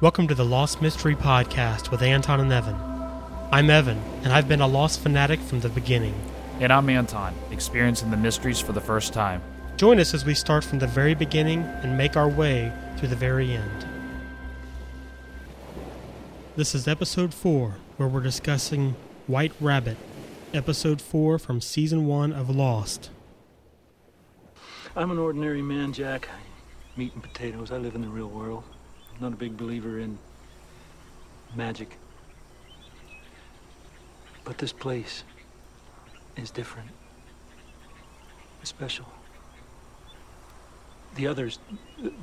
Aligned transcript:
Welcome 0.00 0.28
to 0.28 0.34
the 0.36 0.44
Lost 0.44 0.80
Mystery 0.80 1.16
Podcast 1.16 1.90
with 1.90 2.02
Anton 2.02 2.38
and 2.38 2.52
Evan. 2.52 2.76
I'm 3.50 3.68
Evan, 3.68 4.00
and 4.22 4.32
I've 4.32 4.46
been 4.46 4.60
a 4.60 4.66
Lost 4.68 5.00
fanatic 5.00 5.40
from 5.40 5.58
the 5.58 5.70
beginning. 5.70 6.14
And 6.60 6.72
I'm 6.72 6.88
Anton, 6.88 7.34
experiencing 7.50 8.12
the 8.12 8.16
mysteries 8.16 8.60
for 8.60 8.70
the 8.70 8.80
first 8.80 9.12
time. 9.12 9.42
Join 9.76 9.98
us 9.98 10.14
as 10.14 10.24
we 10.24 10.34
start 10.34 10.62
from 10.62 10.78
the 10.78 10.86
very 10.86 11.14
beginning 11.14 11.62
and 11.62 11.98
make 11.98 12.16
our 12.16 12.28
way 12.28 12.72
through 12.96 13.08
the 13.08 13.16
very 13.16 13.50
end. 13.50 13.86
This 16.54 16.76
is 16.76 16.86
episode 16.86 17.34
4, 17.34 17.74
where 17.96 18.08
we're 18.08 18.20
discussing 18.20 18.94
White 19.26 19.52
Rabbit, 19.60 19.96
episode 20.54 21.02
4 21.02 21.40
from 21.40 21.60
season 21.60 22.06
1 22.06 22.32
of 22.32 22.48
Lost. 22.48 23.10
I'm 24.94 25.10
an 25.10 25.18
ordinary 25.18 25.60
man, 25.60 25.92
Jack. 25.92 26.28
Meat 26.96 27.14
and 27.14 27.22
potatoes. 27.24 27.72
I 27.72 27.78
live 27.78 27.96
in 27.96 28.02
the 28.02 28.08
real 28.08 28.28
world. 28.28 28.62
Not 29.20 29.32
a 29.32 29.36
big 29.36 29.56
believer 29.56 29.98
in 29.98 30.16
magic. 31.56 31.96
But 34.44 34.58
this 34.58 34.72
place 34.72 35.24
is 36.36 36.50
different. 36.50 36.88
It's 38.60 38.70
special. 38.70 39.06
The 41.16 41.26
others 41.26 41.58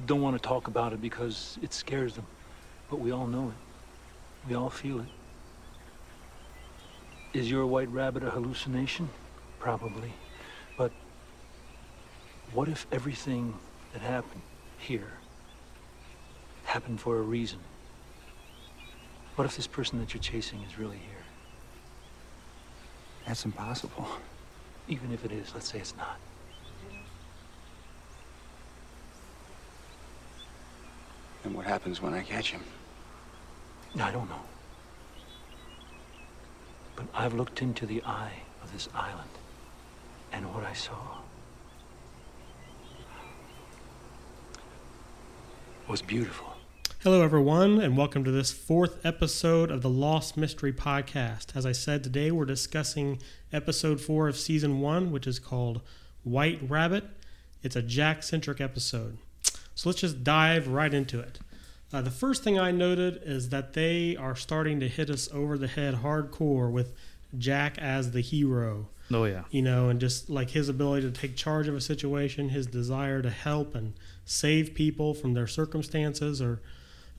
don't 0.06 0.22
want 0.22 0.42
to 0.42 0.48
talk 0.48 0.68
about 0.68 0.94
it 0.94 1.02
because 1.02 1.58
it 1.62 1.74
scares 1.74 2.14
them. 2.16 2.26
But 2.90 3.00
we 3.00 3.12
all 3.12 3.28
know 3.28 3.50
it. 3.50 4.48
We 4.48 4.56
all 4.56 4.70
feel 4.70 5.00
it. 5.02 5.08
Is 7.34 7.52
your 7.52 7.66
white 7.66 7.90
rabbit 7.90 8.24
a 8.24 8.30
hallucination? 8.30 9.10
Probably. 9.60 10.14
But 10.78 10.94
what 12.54 12.70
if 12.70 12.88
everything 12.94 13.54
that 13.92 14.02
happened 14.02 14.42
here 14.78 15.12
happened 16.76 17.00
for 17.00 17.20
a 17.20 17.22
reason? 17.22 17.60
What 19.38 19.46
if 19.46 19.56
this 19.56 19.66
person 19.66 19.98
that 20.00 20.14
you're 20.14 20.22
chasing 20.22 20.62
is 20.64 20.78
really 20.78 20.98
here? 20.98 21.24
That's 23.26 23.46
impossible. 23.46 24.06
Even 24.90 25.14
if 25.14 25.24
it 25.24 25.32
is, 25.32 25.54
let's 25.54 25.72
say 25.72 25.80
it's 25.80 25.96
not. 25.96 26.18
And 31.46 31.56
what 31.56 31.66
happens 31.66 32.02
when 32.02 32.14
I 32.14 32.22
catch 32.22 32.52
him? 32.52 32.64
I 33.98 34.12
don't 34.12 34.28
know. 34.28 34.46
But 36.98 37.06
I've 37.14 37.36
looked 37.36 37.62
into 37.62 37.86
the 37.86 38.04
eye 38.04 38.34
of 38.62 38.74
this 38.74 38.90
island, 38.94 39.30
and 40.34 40.54
what 40.54 40.66
I 40.66 40.74
saw 40.74 41.20
was 45.88 46.02
beautiful. 46.02 46.55
Hello, 47.06 47.22
everyone, 47.22 47.80
and 47.80 47.96
welcome 47.96 48.24
to 48.24 48.32
this 48.32 48.52
fourth 48.52 49.06
episode 49.06 49.70
of 49.70 49.84
the 49.84 49.90
Lost 49.92 50.38
Mystery 50.38 50.74
Podcast. 50.74 51.56
As 51.56 51.64
I 51.64 51.72
said, 51.72 52.04
today 52.04 52.32
we're 52.32 52.46
discussing 52.46 53.20
episode 53.54 54.02
four 54.02 54.28
of 54.28 54.36
season 54.36 54.82
one, 54.82 55.12
which 55.12 55.28
is 55.28 55.38
called 55.38 55.82
White 56.24 56.60
Rabbit. 56.68 57.04
It's 57.62 57.76
a 57.76 57.84
Jack 57.84 58.24
centric 58.24 58.60
episode. 58.60 59.20
So 59.76 59.88
let's 59.88 60.02
just 60.02 60.24
dive 60.24 60.68
right 60.68 60.92
into 60.92 61.20
it. 61.20 61.38
Uh, 61.94 62.02
the 62.02 62.10
first 62.10 62.44
thing 62.44 62.58
I 62.58 62.72
noted 62.72 63.22
is 63.24 63.50
that 63.50 63.74
they 63.74 64.16
are 64.16 64.36
starting 64.36 64.80
to 64.80 64.88
hit 64.90 65.12
us 65.12 65.30
over 65.32 65.60
the 65.60 65.68
head 65.68 65.98
hardcore 66.02 66.72
with 66.72 66.96
Jack 67.38 67.78
as 67.78 68.14
the 68.14 68.22
hero 68.22 68.88
Oh, 69.14 69.26
yeah. 69.26 69.44
you 69.52 69.62
know, 69.62 69.90
and 69.90 70.00
just 70.00 70.28
like 70.28 70.50
his 70.50 70.70
ability 70.70 71.06
to 71.06 71.12
take 71.12 71.36
charge 71.36 71.68
of 71.68 71.76
a 71.76 71.82
situation, 71.82 72.50
his 72.50 72.66
desire 72.66 73.22
to 73.22 73.30
help 73.30 73.76
and 73.76 73.94
save 74.26 74.74
people 74.74 75.14
from 75.14 75.36
their 75.36 75.46
circumstances 75.46 76.42
or 76.42 76.64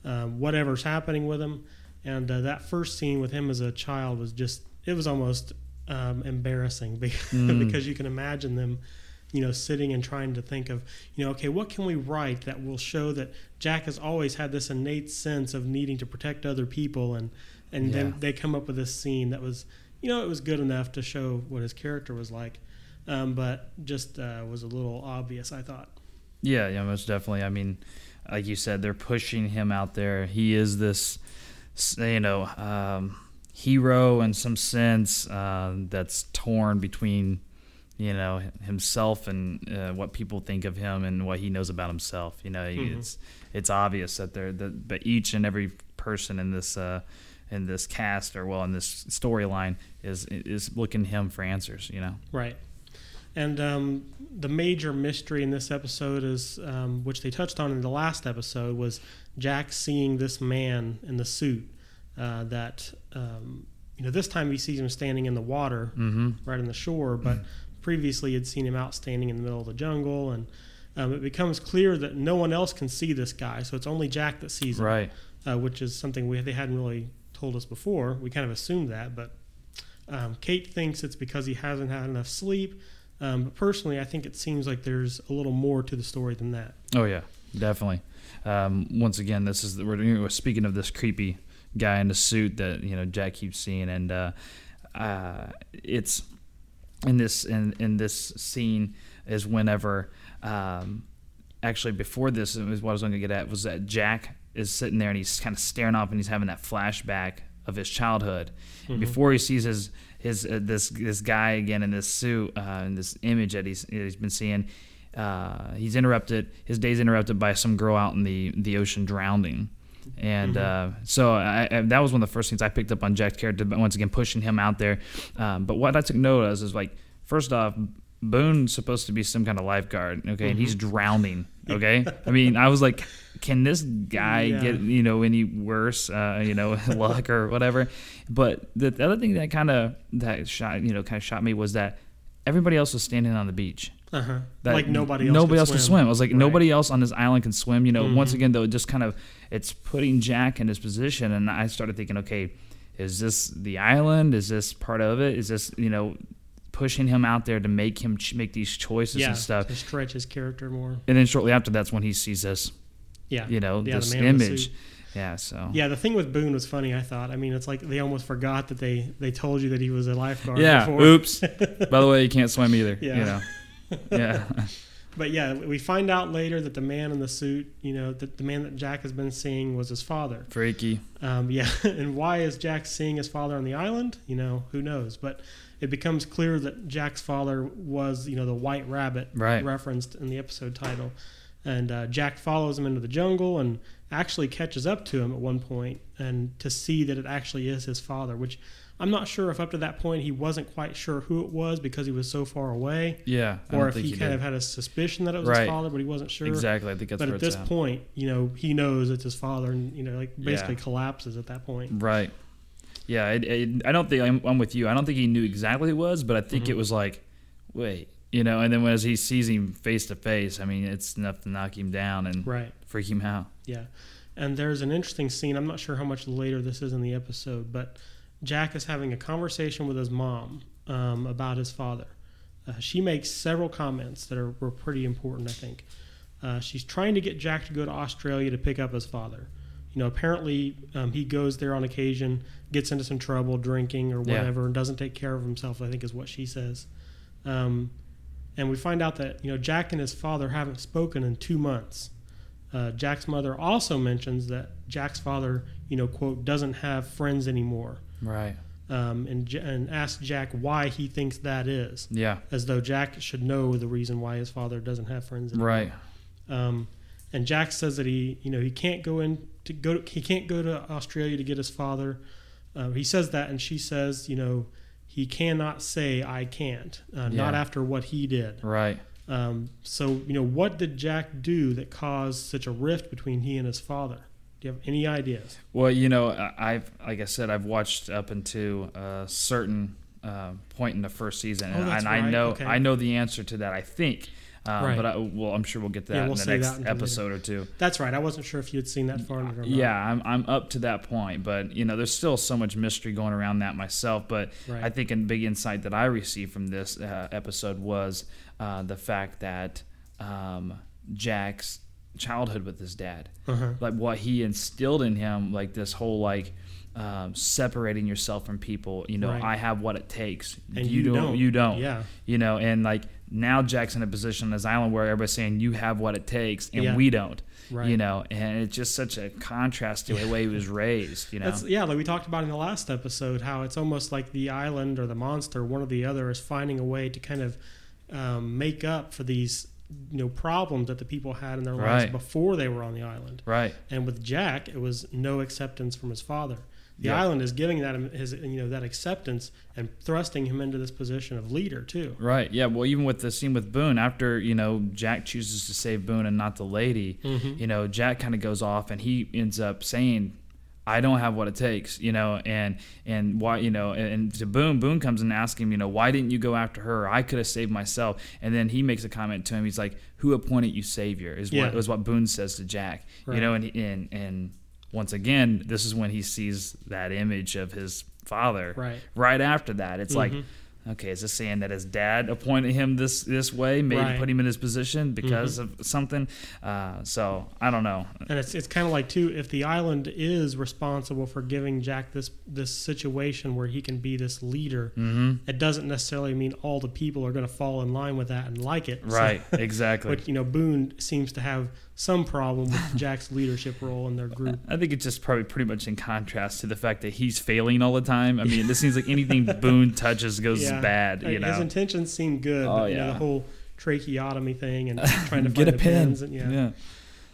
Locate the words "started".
151.67-151.97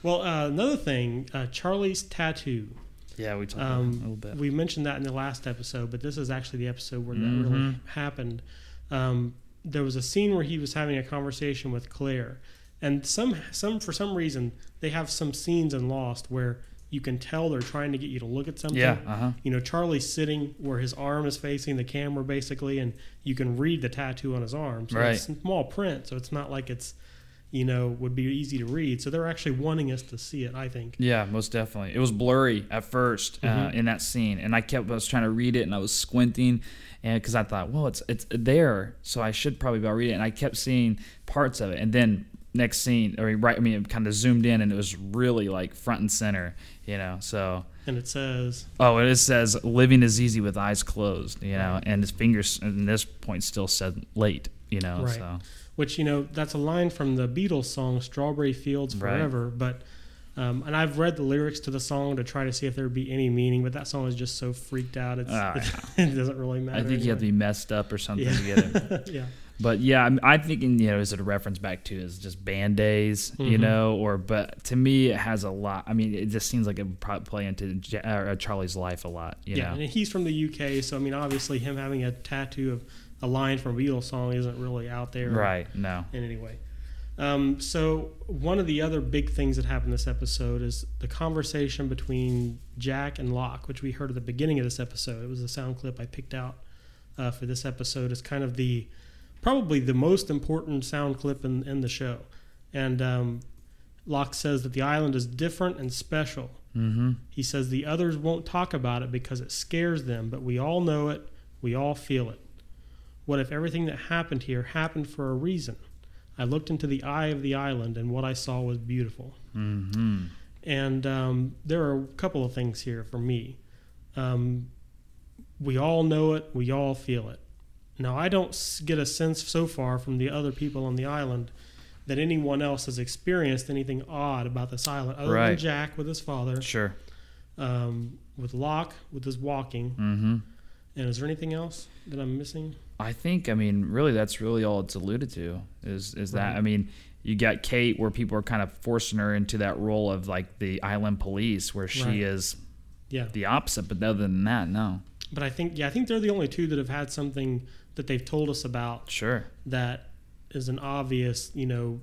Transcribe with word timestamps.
Well, 0.01 0.21
uh, 0.21 0.47
another 0.47 0.77
thing, 0.77 1.29
uh, 1.33 1.47
Charlie's 1.47 2.03
tattoo. 2.03 2.69
yeah. 3.17 3.35
We 3.35 3.45
talked 3.45 3.61
about 3.61 3.81
it 3.81 3.83
a 3.83 3.89
little 3.89 4.11
Um, 4.13 4.15
bit. 4.15 4.35
we 4.37 4.49
mentioned 4.49 4.85
that 4.85 4.95
in 4.97 5.03
the 5.03 5.11
last 5.13 5.45
episode, 5.45 5.91
but 5.91 6.01
this 6.01 6.17
is 6.17 6.29
actually 6.29 6.59
the 6.59 6.67
episode 6.69 7.05
where 7.05 7.15
that 7.17 7.21
Mhm. 7.25 7.51
really 7.51 7.75
happened. 7.95 8.41
Um, 8.91 9.33
there 9.65 9.83
was 9.83 9.95
a 9.97 10.01
scene 10.01 10.33
where 10.35 10.43
he 10.43 10.57
was 10.57 10.73
having 10.73 10.97
a 10.97 11.03
conversation 11.03 11.71
with 11.71 11.89
Claire, 11.89 12.39
and 12.83 13.03
some 13.05 13.35
some 13.51 13.79
for 13.79 13.91
some 13.93 14.13
reason 14.13 14.51
they 14.81 14.89
have 14.89 15.09
some 15.09 15.33
scenes 15.33 15.73
in 15.73 15.87
Lost 15.89 16.29
where 16.29 16.59
you 16.91 17.01
can 17.01 17.17
tell 17.17 17.49
they're 17.49 17.59
trying 17.61 17.91
to 17.91 17.97
get 17.97 18.11
you 18.11 18.19
to 18.19 18.25
look 18.25 18.47
at 18.47 18.59
something. 18.59 18.77
yeah, 18.79 18.97
uh 19.07 19.15
huh. 19.17 19.31
You 19.41 19.49
know, 19.49 19.59
Charlie's 19.59 20.11
sitting 20.13 20.53
where 20.59 20.77
his 20.77 20.93
arm 20.93 21.25
is 21.25 21.37
facing 21.37 21.75
the 21.77 21.83
camera, 21.83 22.23
basically, 22.23 22.77
and 22.77 22.93
you 23.23 23.33
can 23.33 23.57
read 23.57 23.81
the 23.81 23.89
tattoo 23.89 24.35
on 24.35 24.43
his 24.43 24.53
arm. 24.53 24.87
So 24.89 24.99
Right. 24.99 25.15
it's 25.15 25.23
small 25.23 25.63
print, 25.63 26.05
so 26.05 26.15
it's 26.15 26.31
not 26.31 26.51
like 26.51 26.69
it's, 26.69 26.93
you 27.49 27.65
know, 27.65 27.87
would 27.87 28.13
be 28.13 28.23
easy 28.25 28.59
to 28.59 28.65
read. 28.65 29.01
So 29.01 29.09
they're 29.09 29.27
actually 29.27 29.53
wanting 29.53 29.91
us 29.91 30.03
to 30.03 30.19
see 30.19 30.43
it. 30.43 30.53
I 30.53 30.69
think. 30.69 30.95
Yeah, 30.99 31.25
most 31.25 31.51
definitely. 31.51 31.95
It 31.95 31.99
was 31.99 32.11
blurry 32.11 32.67
at 32.69 32.83
1st 32.83 33.39
uh, 33.43 33.47
Mhm. 33.47 33.73
in 33.73 33.85
that 33.85 34.01
scene, 34.03 34.37
and 34.37 34.53
I 34.55 34.61
kept 34.61 34.87
I 34.91 34.93
was 34.93 35.07
trying 35.07 35.23
to 35.23 35.31
read 35.31 35.55
it, 35.55 35.61
and 35.63 35.73
I 35.73 35.79
was 35.79 35.91
squinting, 35.91 36.61
and 37.01 37.19
because 37.19 37.33
I 37.33 37.41
thought, 37.41 37.71
well, 37.71 37.87
it's 37.87 38.03
it's 38.07 38.27
there, 38.29 38.97
so 39.01 39.19
I 39.19 39.31
should 39.31 39.59
probably 39.59 39.79
be 39.79 39.87
able 39.87 39.93
to 39.95 39.97
read 39.97 40.09
it, 40.11 40.13
and 40.13 40.21
I 40.21 40.29
kept 40.29 40.57
seeing 40.57 40.99
parts 41.25 41.59
of 41.59 41.71
it, 41.71 41.79
and 41.79 41.91
then 41.91 42.25
next 42.53 42.81
scene, 42.81 43.15
or 43.19 43.35
right, 43.37 43.57
I 43.57 43.59
mean, 43.59 43.73
it 43.73 43.89
kind 43.89 44.07
of 44.07 44.13
zoomed 44.13 44.45
in, 44.45 44.61
and 44.61 44.71
it 44.71 44.75
was 44.75 44.95
really 44.97 45.49
like 45.49 45.73
front 45.75 46.01
and 46.01 46.11
center, 46.11 46.55
you 46.85 46.97
know. 46.97 47.17
So, 47.19 47.65
And 47.87 47.97
it 47.97 48.07
says, 48.07 48.65
oh, 48.79 48.97
and 48.97 49.09
it 49.09 49.17
says 49.17 49.61
living 49.63 50.03
is 50.03 50.21
easy 50.21 50.39
with 50.41 50.55
eyes 50.57 50.83
closed, 50.83 51.41
you 51.43 51.53
know, 51.57 51.73
Right. 51.73 51.83
and 51.85 52.01
his 52.03 52.11
fingers 52.11 52.59
in 52.61 52.85
this 52.85 53.05
point 53.05 53.43
still 53.43 53.67
said 53.67 54.05
late, 54.15 54.49
you 54.69 54.79
know. 54.81 55.03
Right. 55.03 55.15
So 55.15 55.39
which 55.75 55.97
you 55.97 56.03
know 56.03 56.27
that's 56.31 56.53
a 56.53 56.57
line 56.59 56.91
from 56.91 57.15
the 57.15 57.27
Beatles 57.27 57.65
song 57.65 57.99
"Strawberry 57.99 58.53
Fields 58.53 58.95
Right. 58.95 59.17
Forever." 59.17 59.49
But 59.49 59.81
um, 60.37 60.63
and 60.67 60.75
I've 60.75 60.97
read 60.99 61.15
the 61.15 61.23
lyrics 61.23 61.59
to 61.61 61.71
the 61.71 61.79
song 61.79 62.15
to 62.17 62.23
try 62.23 62.43
to 62.43 62.51
see 62.53 62.65
if 62.67 62.75
there 62.75 62.85
would 62.85 62.93
be 62.93 63.11
any 63.11 63.29
meaning, 63.29 63.61
but 63.63 63.73
that 63.73 63.87
song 63.87 64.07
is 64.07 64.15
just 64.15 64.37
so 64.37 64.51
freaked 64.53 64.97
out. 64.97 65.17
It's, 65.19 65.29
Ah, 65.31 65.53
it 65.97 66.15
doesn't 66.15 66.37
really 66.37 66.59
matter. 66.59 66.79
I 66.79 66.83
think 66.83 67.03
you 67.03 67.09
have 67.11 67.19
to 67.19 67.25
be 67.25 67.31
messed 67.31 67.71
up 67.71 67.91
or 67.91 67.97
something 67.99 68.25
Yeah. 68.27 68.35
to 68.37 68.43
get 68.43 68.91
it. 68.91 69.09
yeah. 69.11 69.25
But 69.59 69.79
yeah, 69.79 70.03
I'm, 70.03 70.19
I'm 70.23 70.41
thinking, 70.41 70.79
you 70.79 70.87
know, 70.87 70.99
is 70.99 71.13
it 71.13 71.19
a 71.19 71.23
reference 71.23 71.59
back 71.59 71.83
to 71.85 71.95
is 71.95 72.17
just 72.17 72.43
band 72.43 72.75
days, 72.75 73.31
you 73.39 73.57
Mhm. 73.57 73.61
know, 73.61 73.95
or 73.95 74.17
but 74.17 74.63
to 74.65 74.75
me 74.75 75.07
it 75.07 75.17
has 75.17 75.43
a 75.43 75.49
lot. 75.51 75.83
I 75.87 75.93
mean, 75.93 76.13
it 76.15 76.25
just 76.27 76.49
seems 76.49 76.65
like 76.67 76.79
it 76.79 76.83
would 76.83 76.99
probably 76.99 77.25
play 77.25 77.45
into 77.45 77.79
uh, 78.03 78.35
Charlie's 78.35 78.75
life 78.75 79.05
a 79.05 79.09
lot, 79.09 79.37
you 79.45 79.55
yeah, 79.55 79.73
know. 79.73 79.79
and 79.81 79.89
he's 79.89 80.11
from 80.11 80.23
the 80.23 80.33
UK, 80.33 80.83
so 80.83 80.97
I 80.97 80.99
mean, 80.99 81.13
obviously, 81.13 81.59
him 81.59 81.77
having 81.77 82.03
a 82.03 82.11
tattoo 82.11 82.73
of 82.73 82.83
a 83.21 83.27
line 83.27 83.57
from 83.57 83.77
a 83.77 83.81
Beatles 83.81 84.03
song 84.03 84.33
isn't 84.33 84.59
really 84.59 84.89
out 84.89 85.11
there, 85.13 85.29
Right? 85.29 85.73
No. 85.75 86.03
In 86.11 86.23
any 86.23 86.35
way. 86.35 86.57
Um, 87.17 87.61
so 87.61 88.11
one 88.25 88.57
of 88.57 88.65
the 88.65 88.81
other 88.81 88.99
big 88.99 89.29
things 89.29 89.55
that 89.57 89.65
happened 89.65 89.93
this 89.93 90.07
episode 90.07 90.63
is 90.63 90.83
the 90.97 91.07
conversation 91.07 91.87
between 91.87 92.57
Jack 92.79 93.19
and 93.19 93.33
Locke, 93.33 93.67
which 93.67 93.83
we 93.83 93.91
heard 93.91 94.09
at 94.09 94.15
the 94.15 94.19
beginning 94.21 94.57
of 94.57 94.63
this 94.65 94.79
episode. 94.79 95.23
It 95.23 95.29
was 95.29 95.41
a 95.41 95.47
sound 95.47 95.77
clip 95.77 95.99
I 95.99 96.07
picked 96.07 96.33
out 96.33 96.55
uh, 97.19 97.29
for 97.29 97.45
this 97.45 97.65
episode. 97.65 98.11
It's 98.11 98.21
kind 98.21 98.43
of 98.43 98.55
the 98.57 98.87
probably 99.43 99.79
the 99.79 99.93
most 99.93 100.31
important 100.31 100.83
sound 100.83 101.19
clip 101.19 101.45
in, 101.45 101.67
in 101.67 101.81
the 101.81 101.89
show, 101.89 102.19
and 102.73 103.01
um, 103.01 103.41
Locke 104.07 104.33
says 104.33 104.63
that 104.63 104.73
the 104.73 104.81
island 104.81 105.15
is 105.15 105.27
different 105.27 105.77
and 105.77 105.93
special. 105.93 106.49
Mm-hmm. 106.75 107.11
He 107.29 107.43
says 107.43 107.69
the 107.69 107.85
others 107.85 108.17
won't 108.17 108.45
talk 108.45 108.73
about 108.73 109.03
it 109.03 109.11
because 109.11 109.41
it 109.41 109.51
scares 109.51 110.05
them, 110.05 110.29
but 110.29 110.41
we 110.41 110.57
all 110.57 110.81
know 110.81 111.09
it, 111.09 111.29
we 111.61 111.75
all 111.75 111.93
feel 111.93 112.29
it. 112.31 112.39
What 113.25 113.39
if 113.39 113.51
everything 113.51 113.85
that 113.85 113.99
happened 114.09 114.43
here 114.43 114.63
happened 114.63 115.07
for 115.07 115.29
a 115.29 115.33
reason? 115.33 115.75
I 116.37 116.45
looked 116.45 116.69
into 116.69 116.87
the 116.87 117.03
eye 117.03 117.27
of 117.27 117.41
the 117.41 117.53
island, 117.53 117.97
and 117.97 118.09
what 118.09 118.25
I 118.25 118.33
saw 118.33 118.59
was 118.61 118.79
beautiful. 118.79 119.35
Mm-hmm. 119.55 120.25
And 120.63 121.05
um, 121.05 121.55
there 121.63 121.83
are 121.83 121.99
a 121.99 122.07
couple 122.17 122.43
of 122.43 122.53
things 122.53 122.81
here 122.81 123.03
for 123.03 123.19
me. 123.19 123.59
Um, 124.15 124.71
we 125.59 125.77
all 125.77 126.03
know 126.03 126.33
it, 126.33 126.49
we 126.53 126.71
all 126.71 126.95
feel 126.95 127.29
it. 127.29 127.39
Now, 127.99 128.17
I 128.17 128.27
don't 128.29 128.81
get 128.85 128.97
a 128.97 129.05
sense 129.05 129.43
so 129.43 129.67
far 129.67 129.99
from 129.99 130.17
the 130.17 130.29
other 130.29 130.51
people 130.51 130.85
on 130.85 130.95
the 130.95 131.05
island 131.05 131.51
that 132.07 132.17
anyone 132.19 132.61
else 132.61 132.85
has 132.87 132.99
experienced 132.99 133.69
anything 133.69 134.03
odd 134.09 134.45
about 134.47 134.69
this 134.71 134.87
island, 134.87 135.17
other 135.19 135.33
than 135.33 135.57
Jack 135.57 135.97
with 135.97 136.07
his 136.07 136.19
father 136.19 136.61
Sure. 136.61 136.95
um, 137.57 138.17
with 138.37 138.53
Locke 138.53 138.93
with 139.11 139.23
his 139.25 139.37
walking. 139.37 139.91
Mm-hmm. 139.91 140.35
And 140.95 141.09
is 141.09 141.17
there 141.17 141.25
anything 141.25 141.53
else 141.53 141.87
that 142.07 142.19
I'm 142.19 142.37
missing? 142.37 142.75
I 142.99 143.13
think, 143.13 143.49
I 143.49 143.53
mean, 143.53 143.85
really, 143.85 144.11
that's 144.11 144.41
really 144.41 144.63
all 144.63 144.79
it's 144.81 144.95
alluded 144.95 145.29
to 145.31 145.61
is 145.83 146.13
is 146.15 146.31
that 146.33 146.55
I 146.57 146.61
mean, 146.61 146.89
you 147.23 147.35
got 147.35 147.63
Kate 147.63 147.99
where 147.99 148.11
people 148.11 148.37
are 148.37 148.41
kind 148.43 148.61
of 148.61 148.71
forcing 148.79 149.19
her 149.19 149.33
into 149.33 149.57
that 149.59 149.77
role 149.79 150.11
of 150.11 150.27
like 150.27 150.59
the 150.59 150.81
island 150.83 151.19
police, 151.19 151.73
where 151.73 151.87
she 151.87 152.03
Right. 152.03 152.19
is 152.19 152.55
Yeah, 153.09 153.27
the 153.31 153.45
opposite. 153.45 153.87
But 153.87 154.03
other 154.03 154.19
than 154.23 154.43
that, 154.43 154.67
no. 154.67 155.01
but 155.31 155.41
I 155.43 155.49
think 155.49 155.73
yeah, 155.77 155.87
I 155.87 155.89
think 155.89 156.07
they're 156.07 156.19
the 156.19 156.29
only 156.29 156.47
two 156.47 156.67
that 156.67 156.77
have 156.77 156.89
had 156.89 157.11
something 157.11 157.65
that 157.95 158.07
they've 158.07 158.23
told 158.25 158.49
us 158.49 158.65
about 158.65 159.09
Sure. 159.11 159.45
that 159.65 160.09
is 160.51 160.69
an 160.69 160.79
obvious, 160.79 161.51
you 161.53 161.65
know, 161.65 162.01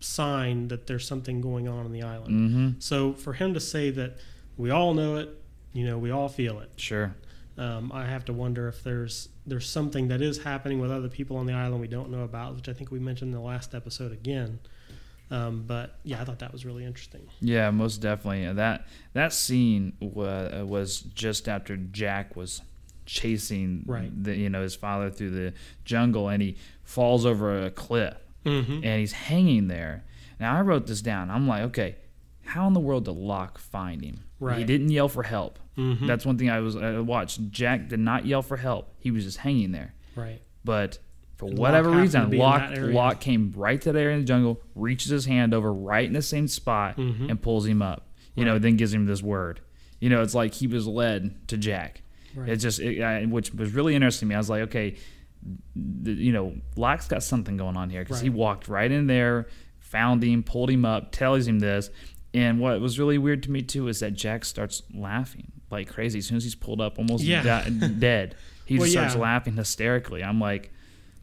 sign 0.00 0.68
that 0.68 0.86
there's 0.86 1.06
something 1.06 1.40
going 1.40 1.66
on 1.68 1.84
on 1.86 1.92
the 1.92 2.02
island. 2.02 2.50
Mm-hmm. 2.50 2.68
So 2.80 3.12
for 3.14 3.32
him 3.32 3.54
to 3.54 3.60
say 3.60 3.90
that 3.90 4.18
we 4.56 4.70
all 4.70 4.94
know 4.94 5.16
it, 5.16 5.30
you 5.72 5.84
know, 5.86 5.98
we 5.98 6.10
all 6.10 6.28
feel 6.28 6.60
it. 6.60 6.70
Sure. 6.76 7.14
Um, 7.56 7.90
I 7.92 8.04
have 8.06 8.24
to 8.26 8.32
wonder 8.32 8.68
if 8.68 8.82
there's 8.82 9.28
there's 9.46 9.68
something 9.68 10.08
that 10.08 10.20
is 10.22 10.38
happening 10.42 10.80
with 10.80 10.90
other 10.90 11.08
people 11.08 11.36
on 11.36 11.46
the 11.46 11.52
island 11.52 11.80
we 11.80 11.86
don't 11.88 12.10
know 12.10 12.22
about, 12.22 12.56
which 12.56 12.68
I 12.68 12.72
think 12.72 12.90
we 12.90 12.98
mentioned 12.98 13.32
in 13.32 13.38
the 13.38 13.44
last 13.44 13.74
episode 13.74 14.10
again. 14.12 14.58
Um, 15.30 15.64
but 15.66 15.98
yeah, 16.02 16.20
I 16.20 16.24
thought 16.24 16.40
that 16.40 16.52
was 16.52 16.64
really 16.66 16.84
interesting. 16.84 17.28
Yeah, 17.40 17.70
most 17.70 17.98
definitely. 17.98 18.46
Uh, 18.46 18.54
That 18.54 18.86
that 19.14 19.32
scene 19.32 19.92
wa- 20.00 20.62
was 20.64 21.00
just 21.00 21.48
after 21.48 21.76
Jack 21.76 22.34
was 22.36 22.60
chasing 23.06 23.84
Right. 23.86 24.10
the 24.24 24.36
you 24.36 24.48
know 24.50 24.62
his 24.62 24.74
father 24.74 25.10
through 25.10 25.30
the 25.30 25.52
jungle, 25.84 26.28
and 26.28 26.42
he 26.42 26.56
falls 26.82 27.24
over 27.26 27.64
a 27.64 27.70
cliff, 27.70 28.14
Mm-hmm. 28.44 28.72
and 28.84 29.00
he's 29.00 29.12
hanging 29.12 29.68
there. 29.68 30.04
Now 30.40 30.56
I 30.56 30.60
wrote 30.62 30.86
this 30.86 31.00
down. 31.00 31.30
I'm 31.30 31.46
like, 31.48 31.62
okay, 31.64 31.96
how 32.44 32.66
in 32.66 32.72
the 32.74 32.80
world 32.80 33.06
did 33.06 33.12
Locke 33.16 33.58
find 33.58 34.02
him? 34.04 34.24
Right. 34.40 34.58
He 34.58 34.64
didn't 34.64 34.90
yell 34.90 35.08
for 35.08 35.22
help. 35.22 35.58
Mm-hmm. 35.78 36.06
That's 36.06 36.26
one 36.26 36.36
thing 36.38 36.50
I 36.50 36.60
was 36.60 36.76
I 36.76 36.98
watched. 37.00 37.50
Jack 37.50 37.88
did 37.88 38.00
not 38.00 38.26
yell 38.26 38.42
for 38.42 38.56
help. 38.58 38.94
He 38.98 39.10
was 39.10 39.24
just 39.24 39.38
hanging 39.38 39.72
there. 39.72 39.94
right. 40.14 40.40
But 40.64 40.98
for 41.36 41.46
whatever 41.46 41.88
Locke 41.90 41.96
to 41.96 42.02
reason, 42.02 42.30
Locke. 42.38 42.70
Locke 42.78 43.20
came 43.20 43.52
right 43.56 43.80
to 43.82 43.92
there 43.92 44.10
in 44.10 44.20
the 44.20 44.24
jungle, 44.24 44.62
reaches 44.74 45.10
his 45.10 45.26
hand 45.26 45.52
over 45.52 45.72
right 45.72 46.06
in 46.06 46.12
the 46.12 46.22
same 46.22 46.46
spot, 46.48 46.96
Mhm. 46.96 47.28
and 47.28 47.42
pulls 47.42 47.66
him 47.66 47.82
up. 47.82 48.08
You 48.36 48.44
know, 48.44 48.58
then 48.58 48.76
gives 48.76 48.94
him 48.94 49.06
this 49.06 49.22
word. 49.22 49.60
You 50.00 50.10
know, 50.10 50.22
it's 50.22 50.34
like 50.34 50.54
he 50.54 50.66
was 50.66 50.86
led 50.86 51.46
to 51.48 51.56
Jack. 51.56 52.02
Right. 52.34 52.48
It's 52.48 52.62
just, 52.62 52.80
it, 52.80 53.02
I, 53.02 53.24
which 53.24 53.52
was 53.54 53.72
really 53.72 53.94
interesting 53.94 54.28
to 54.28 54.30
me. 54.30 54.34
I 54.34 54.38
was 54.38 54.50
like, 54.50 54.62
okay, 54.62 54.96
th- 56.04 56.18
you 56.18 56.32
know, 56.32 56.54
Locke's 56.76 57.06
got 57.08 57.22
something 57.22 57.56
going 57.56 57.76
on 57.76 57.90
here 57.90 58.02
because 58.02 58.20
he 58.20 58.30
walked 58.30 58.68
right 58.68 58.90
in 58.90 59.06
there, 59.06 59.46
found 59.80 60.22
him, 60.22 60.42
pulled 60.42 60.70
him 60.70 60.84
up, 60.84 61.12
tells 61.12 61.46
him 61.46 61.58
this. 61.58 61.90
And 62.32 62.58
what 62.58 62.80
was 62.80 62.98
really 62.98 63.18
weird 63.18 63.42
to 63.44 63.50
me 63.50 63.62
too 63.62 63.88
is 63.88 64.00
that 64.00 64.12
Jack 64.14 64.44
starts 64.44 64.82
laughing 64.92 65.52
like 65.70 65.88
crazy 65.88 66.18
as 66.18 66.26
soon 66.26 66.36
as 66.36 66.44
he's 66.44 66.54
pulled 66.54 66.80
up, 66.80 66.98
almost 66.98 67.22
Yeah. 67.24 67.42
di- 67.68 67.88
dead. 67.98 68.36
He 68.64 68.76
Well, 68.78 68.84
just 68.86 68.92
starts 68.92 69.14
yeah. 69.14 69.20
laughing 69.20 69.56
hysterically. 69.56 70.22
I'm 70.24 70.40
like, 70.40 70.72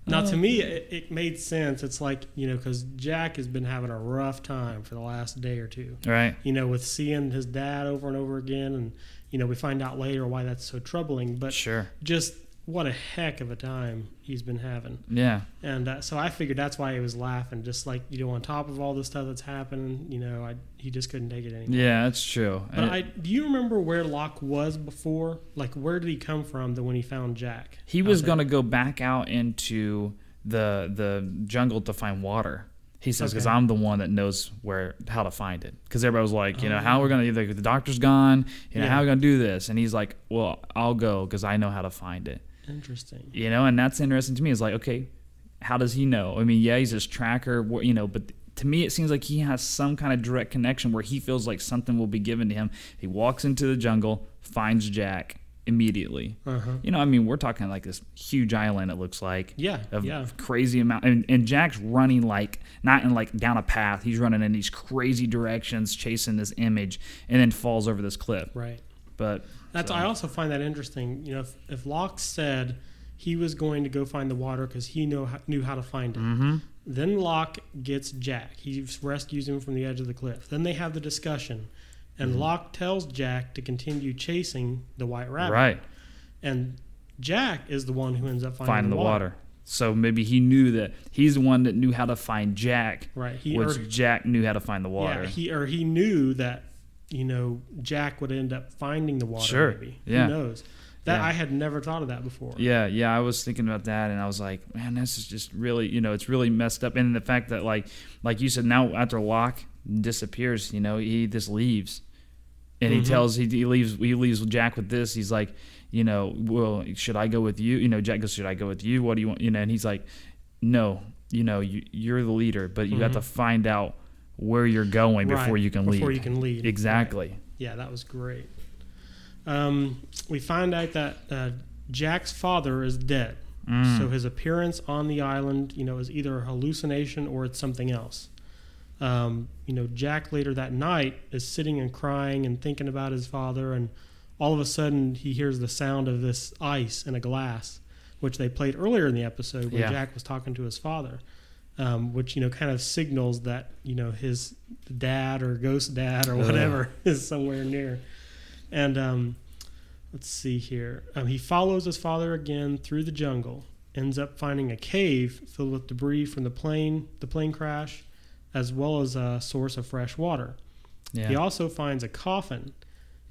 Now, 0.07 0.23
Oh. 0.23 0.29
to 0.31 0.37
me, 0.37 0.63
oh. 0.63 0.67
it, 0.67 0.87
it 0.89 1.11
made 1.11 1.37
sense. 1.39 1.83
It's 1.83 2.01
like, 2.01 2.23
you 2.35 2.47
know, 2.47 2.55
because 2.57 2.83
Jack 2.95 3.35
has 3.37 3.47
been 3.47 3.65
having 3.65 3.89
a 3.91 3.97
rough 3.99 4.41
time 4.43 4.83
for 4.83 4.95
the 4.95 5.01
last 5.01 5.41
day 5.41 5.59
or 5.59 5.67
two, 5.67 5.97
right, 6.05 6.35
you 6.43 6.51
know, 6.53 6.67
with 6.67 6.85
seeing 6.85 7.31
his 7.31 7.45
dad 7.45 7.87
over 7.87 8.07
and 8.07 8.17
over 8.17 8.37
again. 8.37 8.73
And, 8.73 8.91
you 9.31 9.39
know, 9.39 9.47
we 9.47 9.55
find 9.55 9.81
out 9.81 9.97
later 9.97 10.27
why 10.27 10.43
that's 10.43 10.63
so 10.65 10.77
troubling. 10.79 11.37
But 11.37 11.53
sure, 11.53 11.89
just 12.03 12.35
what 12.65 12.85
a 12.85 12.91
heck 12.91 13.41
of 13.41 13.49
a 13.49 13.55
time 13.55 14.07
he's 14.21 14.43
been 14.43 14.59
having. 14.59 14.99
yeah, 15.09 15.41
And 15.63 15.87
uh, 15.87 15.99
so 16.01 16.17
I 16.17 16.29
figured 16.29 16.57
that's 16.57 16.77
why 16.77 16.93
he 16.93 16.99
was 16.99 17.15
laughing. 17.15 17.63
Just 17.63 17.87
like, 17.87 18.03
you 18.09 18.23
know, 18.23 18.29
on 18.31 18.41
top 18.41 18.69
of 18.69 18.79
all 18.79 18.93
the 18.93 19.03
stuff 19.03 19.25
that's 19.25 19.41
happening, 19.41 20.05
you 20.09 20.19
know, 20.19 20.45
I, 20.45 20.55
he 20.77 20.91
just 20.91 21.09
couldn't 21.09 21.29
take 21.31 21.43
it 21.43 21.53
anymore. 21.53 21.75
yeah, 21.75 22.03
that's 22.03 22.23
true. 22.23 22.61
But 22.69 22.79
And 22.83 22.91
I, 22.91 23.01
do 23.01 23.31
you 23.31 23.45
remember 23.45 23.79
where 23.79 24.03
Locke 24.03 24.41
was 24.43 24.77
before? 24.77 25.39
Like, 25.55 25.73
where 25.73 25.99
did 25.99 26.07
he 26.07 26.17
come 26.17 26.43
from 26.43 26.75
that 26.75 26.83
when 26.83 26.95
he 26.95 27.01
found 27.01 27.35
Jack? 27.35 27.79
he 27.87 28.03
was 28.03 28.21
going 28.21 28.37
to 28.37 28.45
go 28.45 28.61
back 28.61 29.01
out 29.01 29.27
into 29.27 30.13
the 30.45 30.91
the 30.93 31.29
jungle 31.45 31.81
to 31.81 31.93
find 31.93 32.21
water. 32.23 32.67
He 33.01 33.11
says 33.11 33.31
because 33.33 33.47
Okay. 33.47 33.53
I'm 33.55 33.67
the 33.67 33.73
one 33.73 33.99
that 33.99 34.09
knows 34.09 34.51
where 34.61 34.95
how 35.09 35.23
to 35.23 35.31
find 35.31 35.65
it. 35.65 35.73
Because 35.83 36.05
everybody 36.05 36.21
was 36.21 36.31
like, 36.31 36.61
you 36.63 36.69
know, 36.69 36.77
Oh. 36.77 36.81
how 36.81 37.01
we're 37.01 37.09
gonna 37.09 37.23
either 37.23 37.53
the 37.53 37.61
doctor's 37.61 37.99
gone, 37.99 38.45
you 38.71 38.79
know, 38.79 38.85
Yeah. 38.85 38.91
how 38.91 38.99
are 38.99 39.01
we 39.01 39.07
gonna 39.07 39.19
do 39.21 39.37
this? 39.39 39.67
And 39.69 39.77
he's 39.79 39.93
like, 39.93 40.15
well, 40.29 40.59
I'll 40.75 40.93
go 40.93 41.25
because 41.25 41.43
I 41.43 41.57
know 41.57 41.71
how 41.71 41.81
to 41.81 41.89
find 41.89 42.27
it. 42.27 42.41
Interesting. 42.69 43.29
You 43.33 43.49
know, 43.49 43.65
and 43.65 43.77
that's 43.77 43.99
interesting 43.99 44.35
to 44.35 44.43
me. 44.43 44.51
It's 44.51 44.61
like, 44.61 44.75
okay, 44.75 45.07
how 45.63 45.77
does 45.77 45.93
he 45.93 46.05
know? 46.05 46.37
I 46.39 46.43
mean, 46.43 46.61
yeah, 46.61 46.77
he's 46.77 46.91
his 46.91 47.07
tracker, 47.07 47.67
you 47.81 47.93
know, 47.93 48.07
but 48.07 48.31
to 48.57 48.67
me, 48.67 48.83
it 48.85 48.91
seems 48.91 49.09
like 49.09 49.23
he 49.23 49.39
has 49.39 49.61
some 49.61 49.95
kind 49.95 50.13
of 50.13 50.21
direct 50.21 50.51
connection 50.51 50.91
where 50.91 51.01
he 51.03 51.19
feels 51.19 51.47
like 51.47 51.59
something 51.59 51.97
will 51.97 52.05
be 52.07 52.19
given 52.19 52.49
to 52.49 52.55
him. 52.55 52.69
He 52.97 53.07
walks 53.07 53.43
into 53.43 53.65
the 53.65 53.75
jungle, 53.77 54.27
finds 54.41 54.89
Jack 54.89 55.40
immediately. 55.67 56.37
Uh 56.45 56.59
huh. 56.59 56.71
You 56.81 56.91
know, 56.91 56.99
I 56.99 57.05
mean, 57.05 57.25
we're 57.25 57.37
talking 57.37 57.69
like 57.69 57.83
this 57.83 58.01
huge 58.15 58.53
island. 58.53 58.91
It 58.91 58.95
looks 58.95 59.21
like 59.21 59.53
Yeah. 59.57 59.81
of 59.91 60.03
yeah. 60.05 60.25
crazy 60.37 60.79
amount, 60.79 61.05
and, 61.05 61.25
and 61.29 61.45
Jack's 61.45 61.77
running 61.77 62.21
like 62.21 62.59
not 62.83 63.03
in 63.03 63.13
like 63.13 63.31
down 63.37 63.57
a 63.57 63.61
path. 63.63 64.03
He's 64.03 64.19
running 64.19 64.41
in 64.41 64.51
these 64.51 64.69
crazy 64.69 65.27
directions, 65.27 65.95
chasing 65.95 66.37
this 66.37 66.53
image, 66.57 66.99
and 67.29 67.39
then 67.39 67.51
falls 67.51 67.87
over 67.87 68.01
this 68.01 68.17
cliff. 68.17 68.49
Right. 68.53 68.79
But 69.17 69.45
That's. 69.71 69.89
so- 69.91 69.95
I 69.95 70.03
also 70.05 70.27
find 70.27 70.51
that 70.51 70.61
interesting. 70.61 71.25
You 71.25 71.35
know, 71.35 71.39
if, 71.41 71.53
if 71.69 71.85
Locke 71.85 72.19
said 72.19 72.77
he 73.15 73.35
was 73.35 73.53
going 73.53 73.83
to 73.83 73.89
go 73.89 74.03
find 74.03 74.31
the 74.31 74.35
water 74.35 74.65
because 74.65 74.87
he 74.87 75.05
know 75.05 75.29
knew 75.47 75.61
how 75.61 75.75
to 75.75 75.83
find 75.83 76.15
it, 76.15 76.19
hmm 76.19 76.57
then 76.83 77.19
Locke 77.19 77.59
gets 77.83 78.09
Jack. 78.11 78.57
He 78.57 78.83
rescues 79.03 79.47
him 79.47 79.59
from 79.59 79.75
the 79.75 79.85
edge 79.85 79.99
of 79.99 80.07
the 80.07 80.15
cliff. 80.15 80.49
Then 80.49 80.63
they 80.63 80.73
have 80.73 80.95
the 80.95 80.99
discussion, 80.99 81.67
and. 82.21 82.39
Locke 82.39 82.73
tells 82.73 83.05
Jack 83.05 83.53
to 83.55 83.61
continue 83.61 84.13
chasing 84.13 84.85
the 84.97 85.05
White 85.05 85.29
Rabbit. 85.29 85.53
right, 85.53 85.83
And 86.41 86.75
Jack 87.19 87.61
is 87.69 87.85
the 87.85 87.93
one 87.93 88.15
who 88.15 88.27
ends 88.27 88.43
up 88.43 88.55
finding, 88.55 88.73
finding 88.73 88.89
the 88.89 88.95
water. 88.97 89.35
So 89.63 89.93
maybe 89.93 90.23
he 90.23 90.39
knew 90.39 90.71
that 90.71 90.93
he's 91.11 91.35
the 91.35 91.41
one 91.41 91.63
that 91.63 91.75
knew 91.75 91.91
how 91.91 92.05
to 92.05 92.15
find 92.15 92.55
Jack, 92.55 93.09
Right. 93.15 93.35
He 93.35 93.57
which 93.57 93.77
or, 93.77 93.83
Jack 93.85 94.25
knew 94.25 94.45
how 94.45 94.53
to 94.53 94.59
find 94.59 94.83
the 94.83 94.89
water. 94.89 95.23
Yeah. 95.23 95.29
He 95.29 95.51
or 95.51 95.65
he 95.65 95.83
knew 95.83 96.33
that 96.35 96.63
you 97.09 97.23
know 97.25 97.61
Jack 97.81 98.21
would 98.21 98.31
end 98.31 98.53
up 98.53 98.73
finding 98.73 99.19
the 99.19 99.25
water. 99.25 99.45
Sure. 99.45 99.71
Maybe. 99.71 100.01
Yeah. 100.05 100.25
Who 100.27 100.33
knows? 100.33 100.63
That 101.05 101.17
Yeah. 101.17 101.25
I 101.25 101.31
had 101.31 101.51
never 101.51 101.81
thought 101.81 102.01
of 102.03 102.09
that 102.09 102.23
before. 102.23 102.53
Yeah, 102.57 102.85
yeah, 102.85 103.15
I 103.15 103.19
was 103.21 103.43
thinking 103.43 103.67
about 103.67 103.85
that, 103.85 104.11
and 104.11 104.19
I 104.19 104.27
was 104.27 104.39
like, 104.39 104.75
man, 104.75 104.93
this 104.93 105.17
is 105.17 105.25
just 105.25 105.51
really, 105.53 105.87
you 105.87 105.99
know, 105.99 106.13
it's 106.13 106.29
really 106.29 106.49
messed 106.51 106.83
up. 106.83 106.95
And 106.95 107.15
the 107.15 107.21
fact 107.21 107.49
that, 107.49 107.63
like, 107.63 107.87
like 108.21 108.39
you 108.39 108.49
said, 108.49 108.65
now 108.65 108.93
after 108.95 109.19
Locke 109.19 109.63
disappears, 109.99 110.71
you 110.73 110.79
know, 110.79 110.97
he 110.97 111.25
just 111.25 111.49
leaves, 111.49 112.01
and 112.81 112.91
Mhm. 112.91 112.97
he 112.97 113.01
tells 113.03 113.35
he, 113.35 113.47
he 113.47 113.65
leaves 113.65 113.95
he 113.95 114.15
leaves 114.15 114.43
Jack 114.45 114.75
with 114.75 114.89
this. 114.89 115.13
He's 115.13 115.31
like, 115.31 115.53
you 115.91 116.03
know, 116.03 116.33
well, 116.37 116.83
should 116.95 117.15
I 117.15 117.27
go 117.27 117.41
with 117.41 117.59
you? 117.59 117.77
You 117.77 117.87
know, 117.89 118.01
Jack 118.01 118.19
goes, 118.21 118.33
should 118.33 118.45
I 118.45 118.53
go 118.55 118.67
with 118.67 118.83
you? 118.83 119.03
What 119.03 119.15
do 119.15 119.21
you 119.21 119.27
want? 119.29 119.41
You 119.41 119.51
know, 119.51 119.59
and 119.61 119.69
he's 119.69 119.85
like, 119.85 120.05
no, 120.61 121.01
you 121.31 121.43
know, 121.43 121.59
you, 121.59 121.83
you're 121.91 122.23
the 122.23 122.31
leader, 122.31 122.67
but 122.67 122.89
you 122.89 122.99
have 123.01 123.11
Mhm. 123.11 123.15
to 123.15 123.21
find 123.21 123.67
out 123.67 123.95
where 124.37 124.65
you're 124.65 124.85
going 124.85 125.27
before 125.27 125.57
you 125.57 125.69
can 125.69 125.85
lead. 125.85 125.99
Before 125.99 126.11
you 126.11 126.19
can 126.19 126.39
lead. 126.41 126.65
Exactly. 126.65 127.27
Right. 127.29 127.37
Yeah, 127.59 127.75
that 127.75 127.91
was 127.91 128.03
great. 128.03 128.47
Um, 129.45 130.01
we 130.29 130.39
find 130.39 130.73
out 130.73 130.93
that 130.93 131.17
uh, 131.29 131.49
Jack's 131.89 132.31
father 132.31 132.83
is 132.83 132.97
dead. 132.97 133.37
Mm. 133.69 133.97
So 133.99 134.09
his 134.09 134.25
appearance 134.25 134.81
on 134.87 135.07
the 135.07 135.21
island, 135.21 135.73
you 135.75 135.83
know, 135.83 135.97
is 135.99 136.09
either 136.09 136.39
a 136.39 136.45
hallucination 136.45 137.27
or 137.27 137.45
it's 137.45 137.59
something 137.59 137.91
else. 137.91 138.29
Um, 139.01 139.49
you 139.65 139.73
know, 139.73 139.87
Jack 139.87 140.31
later 140.31 140.53
that 140.53 140.71
night 140.71 141.19
is 141.31 141.45
sitting 141.47 141.79
and 141.79 141.91
crying 141.91 142.45
and 142.45 142.61
thinking 142.61 142.87
about 142.87 143.11
his 143.11 143.25
father, 143.27 143.73
and 143.73 143.89
all 144.39 144.53
of 144.53 144.59
a 144.59 144.65
sudden 144.65 145.15
he 145.15 145.33
hears 145.33 145.59
the 145.59 145.67
sound 145.67 146.07
of 146.07 146.21
this 146.21 146.53
ice 146.61 147.03
in 147.03 147.15
a 147.15 147.19
glass, 147.19 147.79
which 148.19 148.37
they 148.37 148.47
played 148.47 148.75
earlier 148.77 149.07
in 149.07 149.15
the 149.15 149.23
episode 149.23 149.65
when 149.71 149.81
Yeah. 149.81 149.89
Jack 149.91 150.13
was 150.13 150.21
talking 150.23 150.53
to 150.53 150.61
his 150.63 150.77
father, 150.77 151.19
um, 151.79 152.13
which 152.13 152.35
you 152.35 152.41
know 152.41 152.49
kind 152.49 152.71
of 152.71 152.79
signals 152.81 153.41
that 153.41 153.71
you 153.83 153.95
know 153.95 154.11
his 154.11 154.53
dad 154.97 155.41
or 155.41 155.55
ghost 155.55 155.95
dad 155.95 156.27
or 156.27 156.35
Ugh. 156.39 156.45
whatever 156.45 156.89
is 157.03 157.27
somewhere 157.27 157.63
near, 157.63 157.99
and 158.71 158.97
um, 158.99 159.35
let's 160.13 160.29
see 160.29 160.59
here. 160.59 161.03
Um, 161.15 161.25
he 161.25 161.39
follows 161.39 161.85
his 161.85 161.97
father 161.97 162.35
again 162.35 162.77
through 162.77 163.03
the 163.05 163.11
jungle, 163.11 163.65
ends 163.95 164.19
up 164.19 164.37
finding 164.37 164.71
a 164.71 164.77
cave 164.77 165.41
filled 165.47 165.71
with 165.71 165.87
debris 165.87 166.25
from 166.25 166.43
the 166.43 166.51
plane, 166.51 167.07
the 167.19 167.27
plane 167.27 167.51
crash, 167.51 168.03
as 168.53 168.71
well 168.73 169.01
as 169.01 169.15
a 169.15 169.39
source 169.41 169.77
of 169.77 169.85
fresh 169.85 170.17
water. 170.17 170.55
yeah. 171.13 171.27
He 171.27 171.35
also 171.35 171.69
finds 171.69 172.03
a 172.03 172.07
coffin, 172.09 172.73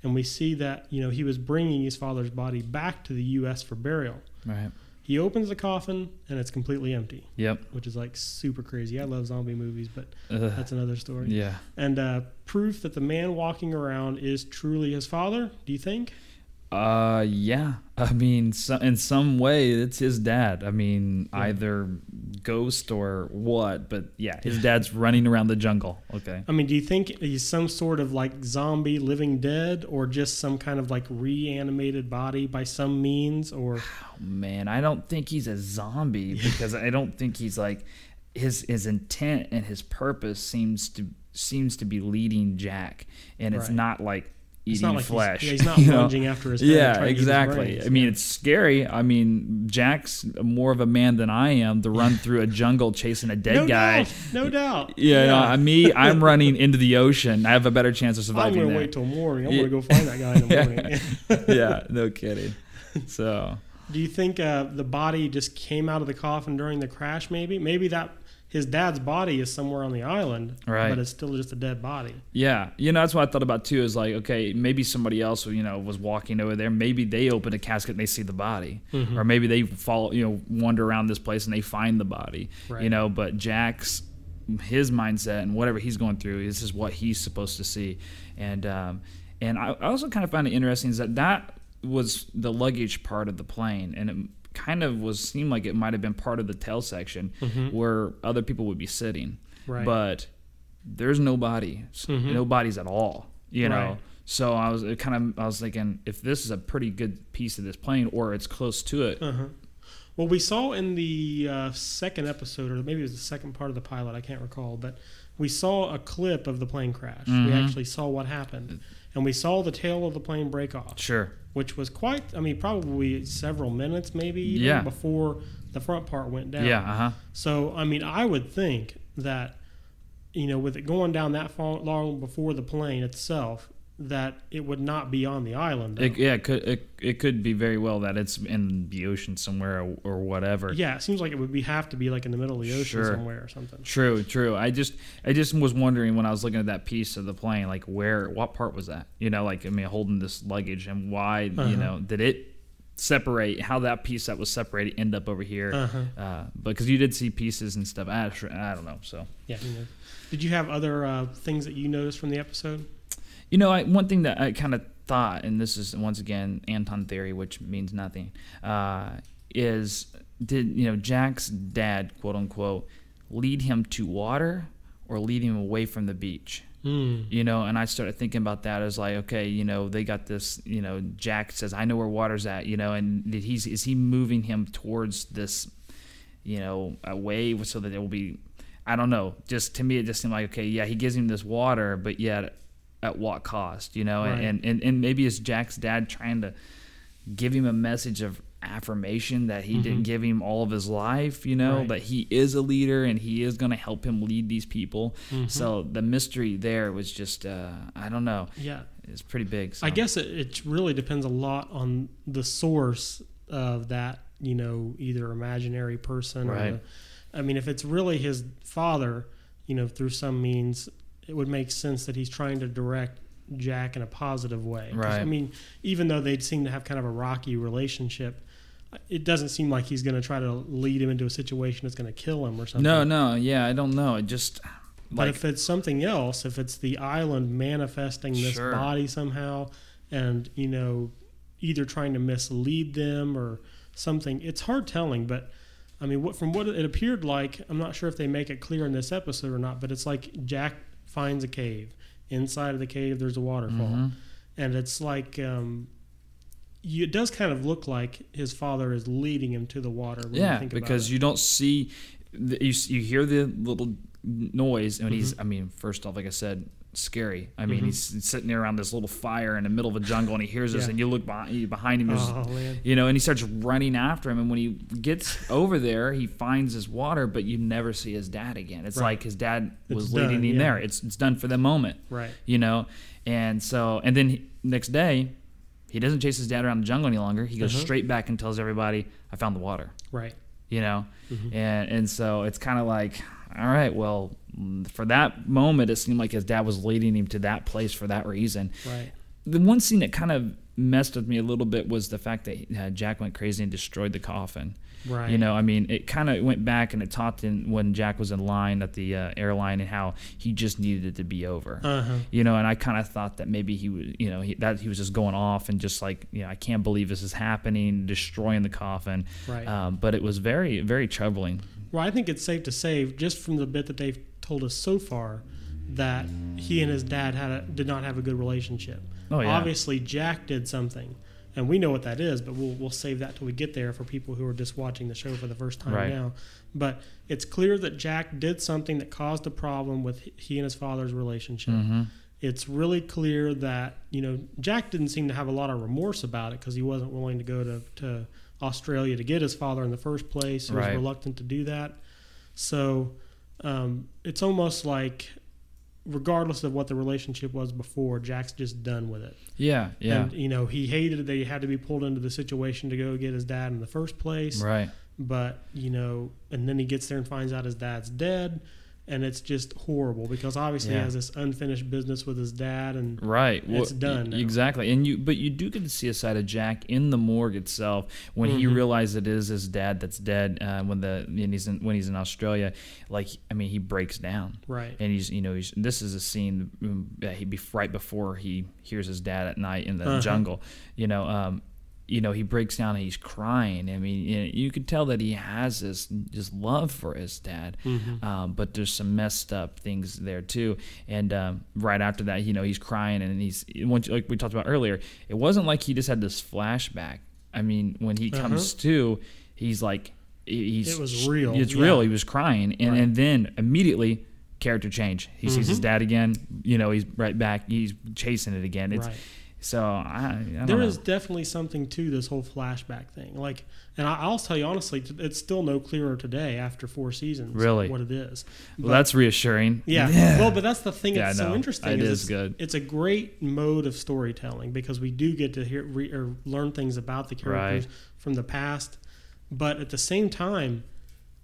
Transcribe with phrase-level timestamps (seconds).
[0.03, 3.23] and we see that you know he was bringing his father's body back to the
[3.41, 3.63] U.S.
[3.63, 4.17] for burial.
[4.47, 4.71] right.
[5.03, 7.65] He opens the coffin and it's completely empty, Yep.
[7.73, 9.01] which is like super crazy.
[9.01, 10.53] I love zombie movies, but Ugh.
[10.57, 11.27] that's another story.
[11.31, 11.55] yeah.
[11.77, 15.51] And uh, proof that the man walking around is truly his father.
[15.67, 16.13] Do you think?
[16.73, 17.75] Uh, yeah.
[17.99, 20.63] I mean, so, in some way, it's his dad.
[20.65, 21.41] I mean, Yeah.
[21.41, 21.89] either
[22.43, 26.01] ghost or what, but yeah, his dad's running around the jungle.
[26.15, 26.43] Okay.
[26.49, 30.39] I mean, do you think he's some sort of like zombie living dead or just
[30.39, 35.29] some kind of like reanimated body by some means or Oh, man, I don't think
[35.29, 37.85] he's a zombie because I don't think he's like
[38.35, 43.07] his his intent and his purpose seems to seems to be leading Jack,
[43.39, 43.75] and it's Right.
[43.77, 44.33] not like
[44.67, 45.41] eating not like flesh.
[45.41, 45.97] He's, yeah, he's not you know?
[46.03, 47.55] lunging after his Yeah, trying to eat his exactly.
[47.57, 47.87] brains.
[47.87, 48.09] I mean, Yeah.
[48.11, 48.87] it's scary.
[48.87, 52.93] I mean, Jack's more of a man than I am to run through a jungle
[52.93, 54.03] chasing a dead no guy.
[54.05, 54.95] doubt, no doubt.
[54.99, 57.47] Yeah, no, I- me, I'm running into the ocean.
[57.47, 58.61] I have a better chance of surviving.
[58.61, 59.47] I'm gonna wait till morning.
[59.47, 59.59] I'm Yeah.
[59.61, 61.57] gonna go find that guy in the morning.
[61.59, 62.55] yeah, no kidding.
[63.07, 63.57] So,
[63.91, 67.31] Do you think uh, the body just came out of the coffin during the crash?
[67.31, 68.11] Maybe, maybe that
[68.51, 70.91] his dad's body is somewhere on the island, Right.
[70.91, 72.15] But it's still just a dead body.
[72.33, 73.83] yeah, you know, that's what I thought about too.
[73.83, 76.69] Is like, okay, maybe somebody else, you know, was walking over there.
[76.69, 79.17] Maybe they open a casket and they see the body, Mhm.
[79.17, 82.51] or maybe they follow, you know, wander around this place and they find the body.
[82.69, 82.83] Right.
[82.83, 84.03] You know, but Jack's
[84.63, 87.99] his mindset and whatever he's going through, this is what he's supposed to see,
[88.37, 89.01] and um,
[89.41, 93.05] and I I also kind of find it interesting is that that was the luggage
[93.05, 94.17] part of the plane, and it
[94.65, 97.73] kind of was seemed like it might have been part of the tail section Mhm.
[97.73, 99.85] where other people would be sitting, Right.
[99.85, 100.27] but
[100.85, 102.33] there's no bodies, Mhm.
[102.33, 103.77] no bodies at all, you know.
[103.91, 103.99] Right.
[104.25, 107.33] So I was it kind of I was thinking if this is a pretty good
[107.33, 109.47] piece of this plane or it's close to it, Uh-huh.
[110.17, 113.71] Well, we saw in the uh, second episode, or maybe it was the second part
[113.71, 114.99] of the pilot, I can't recall, but
[115.39, 117.27] we saw a clip of the plane crash.
[117.27, 117.65] We Mhm.
[117.65, 118.81] actually saw what happened.
[119.15, 122.41] And we saw the tail of the plane break off, sure, which was quite, I
[122.41, 124.81] mean, probably several minutes maybe even Yeah.
[124.83, 125.41] before
[125.73, 126.65] the front part went down.
[126.65, 129.57] yeah, uh huh, So, I mean, I would think that,
[130.33, 133.69] you know, with it going down that far, long before the plane itself,
[134.03, 136.01] that it would not be on the island.
[136.01, 139.37] It, yeah, it could it, it could be very well that it's in the ocean
[139.37, 140.73] somewhere or, or whatever.
[140.73, 142.63] yeah, it seems like it would be have to be like in the middle of
[142.63, 143.05] the ocean Sure.
[143.13, 143.83] somewhere or something.
[143.83, 144.57] True, true.
[144.57, 147.35] I just I just was wondering when I was looking at that piece of the
[147.35, 149.07] plane, like where what part was that?
[149.19, 151.69] You know, like I mean holding this luggage and why, Uh-huh.
[151.69, 152.47] you know, did it
[152.97, 155.73] separate how that piece that was separated end up over here?
[155.75, 155.99] Uh-huh.
[156.23, 158.09] Uh, because you did see pieces and stuff.
[158.09, 158.99] I, I don't know.
[159.03, 159.59] So Yeah.
[160.31, 162.87] Did you have other uh, things that you noticed from the episode?
[163.51, 166.63] You know, I, one thing that I kind of thought, and this is once again
[166.69, 168.33] Anton theory, which means nothing,
[168.63, 169.11] uh,
[169.55, 170.07] is
[170.45, 172.87] did you know Jack's dad, quote unquote,
[173.31, 174.69] lead him to water
[175.09, 176.63] or lead him away from the beach?
[176.83, 177.23] Hmm.
[177.29, 180.27] You know, and I started thinking about that as like, okay, you know, they got
[180.27, 180.63] this.
[180.65, 183.85] You know, Jack says, "I know where water's at." You know, and did he's is
[183.85, 185.69] he moving him towards this,
[186.43, 188.39] you know, away so that it will be.
[188.87, 189.35] I don't know.
[189.47, 192.19] Just to me, it just seemed like okay, yeah, he gives him this water, but
[192.19, 192.55] yet
[193.03, 193.97] at what cost?
[193.97, 194.43] You know, Right.
[194.45, 196.53] and, and and maybe it's Jack's dad trying to
[197.35, 200.05] give him a message of affirmation that he didn't Mhm.
[200.05, 201.47] give him all of his life.
[201.47, 201.89] You know, Right.
[201.89, 205.17] that he is a leader and he is going to help him lead these people.
[205.31, 205.51] Mhm.
[205.51, 208.49] So the mystery there was just uh, I don't know.
[208.57, 208.83] Yeah.
[209.09, 209.75] It's pretty big.
[209.75, 209.87] So.
[209.87, 214.95] I guess it, it really depends a lot on the source of that, you know,
[214.99, 216.71] either imaginary person or Right.
[217.33, 219.27] the, I mean, if it's really his father,
[219.67, 220.89] you know, through some means,
[221.29, 223.21] it would make sense that he's trying to direct
[223.57, 224.91] Jack in a positive way.
[224.95, 225.53] 'Cause, I mean,
[225.83, 228.41] even though they seem to have kind of a rocky relationship,
[229.09, 231.95] it doesn't seem like he's going to try to lead him into a situation that's
[231.95, 232.83] going to kill him or something.
[232.83, 234.17] No, no, yeah, I don't know.
[234.17, 234.61] It just
[235.13, 238.71] But if it's something else, if it's the island manifesting this Sure.
[238.73, 239.71] body somehow,
[240.11, 241.11] and you know,
[241.61, 243.61] either trying to mislead them or
[243.95, 245.27] something, it's hard telling.
[245.27, 245.51] But
[246.01, 248.61] I mean, what from what it appeared like, I'm not sure if they make it
[248.61, 250.75] clear in this episode or not, but it's like Jack
[251.11, 251.95] finds a cave.
[252.29, 254.11] Inside of the cave, there's a waterfall, Mhm.
[254.57, 255.89] and it's like um,
[256.83, 260.23] you, it does kind of look like his father is leading him to the water.
[260.25, 261.91] When you Yeah, because you don't see,
[262.33, 265.33] you you hear the little noise, and he's.
[265.33, 265.41] Mm-hmm.
[265.41, 267.51] I mean, first off, like I said, scary.
[267.57, 267.85] I mean, Mhm.
[267.87, 270.49] he's sitting there around this little fire in the middle of a jungle, and he
[270.49, 270.91] hears this, Yeah.
[270.91, 272.11] and you look behind, behind him.
[272.11, 274.39] Oh man, you know, and he starts running after him.
[274.41, 274.69] And when he
[275.01, 278.87] gets over there, he finds his water, but you never see his dad again.
[278.87, 279.05] It's Right.
[279.13, 280.59] like his dad was It's leading done, him yeah.
[280.59, 280.79] there.
[280.79, 282.31] It's it's done for the moment, right?
[282.45, 282.87] you know.
[283.27, 285.31] And so, and then he, next day,
[285.91, 287.47] he doesn't chase his dad around the jungle any longer.
[287.47, 287.83] He goes Uh-huh.
[287.85, 290.35] straight back and tells everybody, "I found the water." Right.
[290.69, 291.55] You know, Mhm.
[291.55, 293.23] and and so it's kind of like,
[293.59, 294.37] all right, well,
[294.93, 298.07] for that moment, it seemed like his dad was leading him to that place for
[298.09, 299.13] that reason Right.
[299.47, 302.45] the one scene that kind of messed with me a little bit was the fact
[302.47, 304.75] that uh, Jack went crazy and destroyed the coffin.
[305.09, 305.31] Right.
[305.31, 308.19] You know, I mean, it kind of went back and it talked in when Jack
[308.19, 311.47] was in line at the uh, airline and how he just needed it to be
[311.47, 311.81] over.
[311.83, 312.15] Uh huh.
[312.31, 314.79] You know, and I kind of thought that maybe he was, you know, he, that
[314.81, 317.33] he was just going off and just like, you know, I can't believe this is
[317.33, 319.25] happening, destroying the coffin.
[319.49, 319.67] Right.
[319.67, 321.63] Um, but it was very, very troubling.
[321.93, 324.75] Well, I think it's safe to say, just from the bit that they've told us
[324.75, 325.43] so far,
[325.89, 326.27] that
[326.57, 329.03] he and his dad had a, did not have a good relationship.
[329.31, 329.49] Oh, yeah.
[329.49, 331.17] Obviously, Jack did something,
[331.57, 333.93] and we know what that is, but we'll we'll save that till we get there
[333.93, 336.11] for people who are just watching the show for the first time Right.
[336.11, 336.33] now.
[336.75, 340.75] But it's clear that Jack did something that caused a problem with he and his
[340.77, 341.75] father's relationship.
[341.75, 342.03] hmm
[342.41, 346.23] It's really clear that you know Jack didn't seem to have a lot of remorse
[346.23, 348.27] about it because he wasn't willing to go to, to
[348.63, 350.69] Australia to get his father in the first place.
[350.69, 350.89] He Right.
[350.89, 351.95] was reluctant to do that.
[352.55, 353.13] So
[353.63, 355.31] um, it's almost like,
[356.07, 359.37] regardless of what the relationship was before, Jack's just done with it.
[359.57, 360.23] Yeah, yeah.
[360.23, 362.97] And you know he hated that he had to be pulled into the situation to
[362.97, 364.63] go get his dad in the first place.
[364.63, 364.91] right.
[365.19, 368.61] But you know, and then he gets there and finds out his dad's dead.
[369.11, 373.21] And it's just horrible because obviously he has this unfinished business with his dad, and
[373.21, 373.63] Right.
[373.67, 374.37] It's done now.
[374.39, 374.91] Exactly.
[374.93, 377.57] And you but you do get to see a side of Jack in the morgue
[377.57, 378.75] itself when he Mhm.
[378.75, 382.09] realizes it is his dad that's dead uh, when the and he's in, when he's
[382.09, 382.73] in Australia
[383.09, 384.59] like I mean he breaks down.
[384.69, 387.91] right, And he's you know he's this is a scene um, that he be right
[387.91, 390.21] before he hears his dad at night in the Uh-huh.
[390.21, 390.63] jungle.
[390.97, 391.63] You know um
[392.11, 393.89] you know he breaks down and he's crying.
[393.91, 397.39] I mean you, know, you could tell that he has this just love for his
[397.39, 397.77] dad.
[397.85, 398.23] Mhm.
[398.25, 400.77] Um, but there's some messed up things there too.
[401.09, 403.65] And um, right after that, you know, he's crying and he's
[404.09, 405.01] like we talked about earlier.
[405.29, 407.19] It wasn't like he just had this flashback.
[407.55, 409.21] I mean, when he comes to,
[409.55, 410.13] he's like,
[410.47, 410.99] he's Uh-huh.
[410.99, 411.83] It was real, It's yeah.
[411.83, 412.01] real.
[412.01, 413.01] He was crying, and Right.
[413.03, 414.25] and then immediately
[414.61, 415.29] character change.
[415.39, 415.83] He sees his Mhm.
[415.83, 416.35] dad again.
[416.65, 417.69] You know, he's right back.
[417.69, 418.93] He's chasing it again.
[418.93, 419.17] It's right.
[419.61, 420.85] So I, I There know.
[420.85, 423.37] is definitely something to this whole flashback thing.
[423.37, 423.65] Like,
[423.99, 427.55] and I, I'll tell you honestly, it's still no clearer today after four seasons.
[427.55, 427.89] Really?
[427.89, 428.45] what it is.
[428.79, 429.83] well, that's reassuring.
[429.87, 430.39] yeah.
[430.39, 431.93] Well, but that's the thing Yeah, that's I so interesting.
[431.93, 432.55] It is is it's, good.
[432.59, 436.73] It's a great mode of storytelling because we do get to hear re, or learn
[436.73, 437.95] things about the characters Right.
[438.17, 438.97] from the past,
[439.51, 440.85] but at the same time,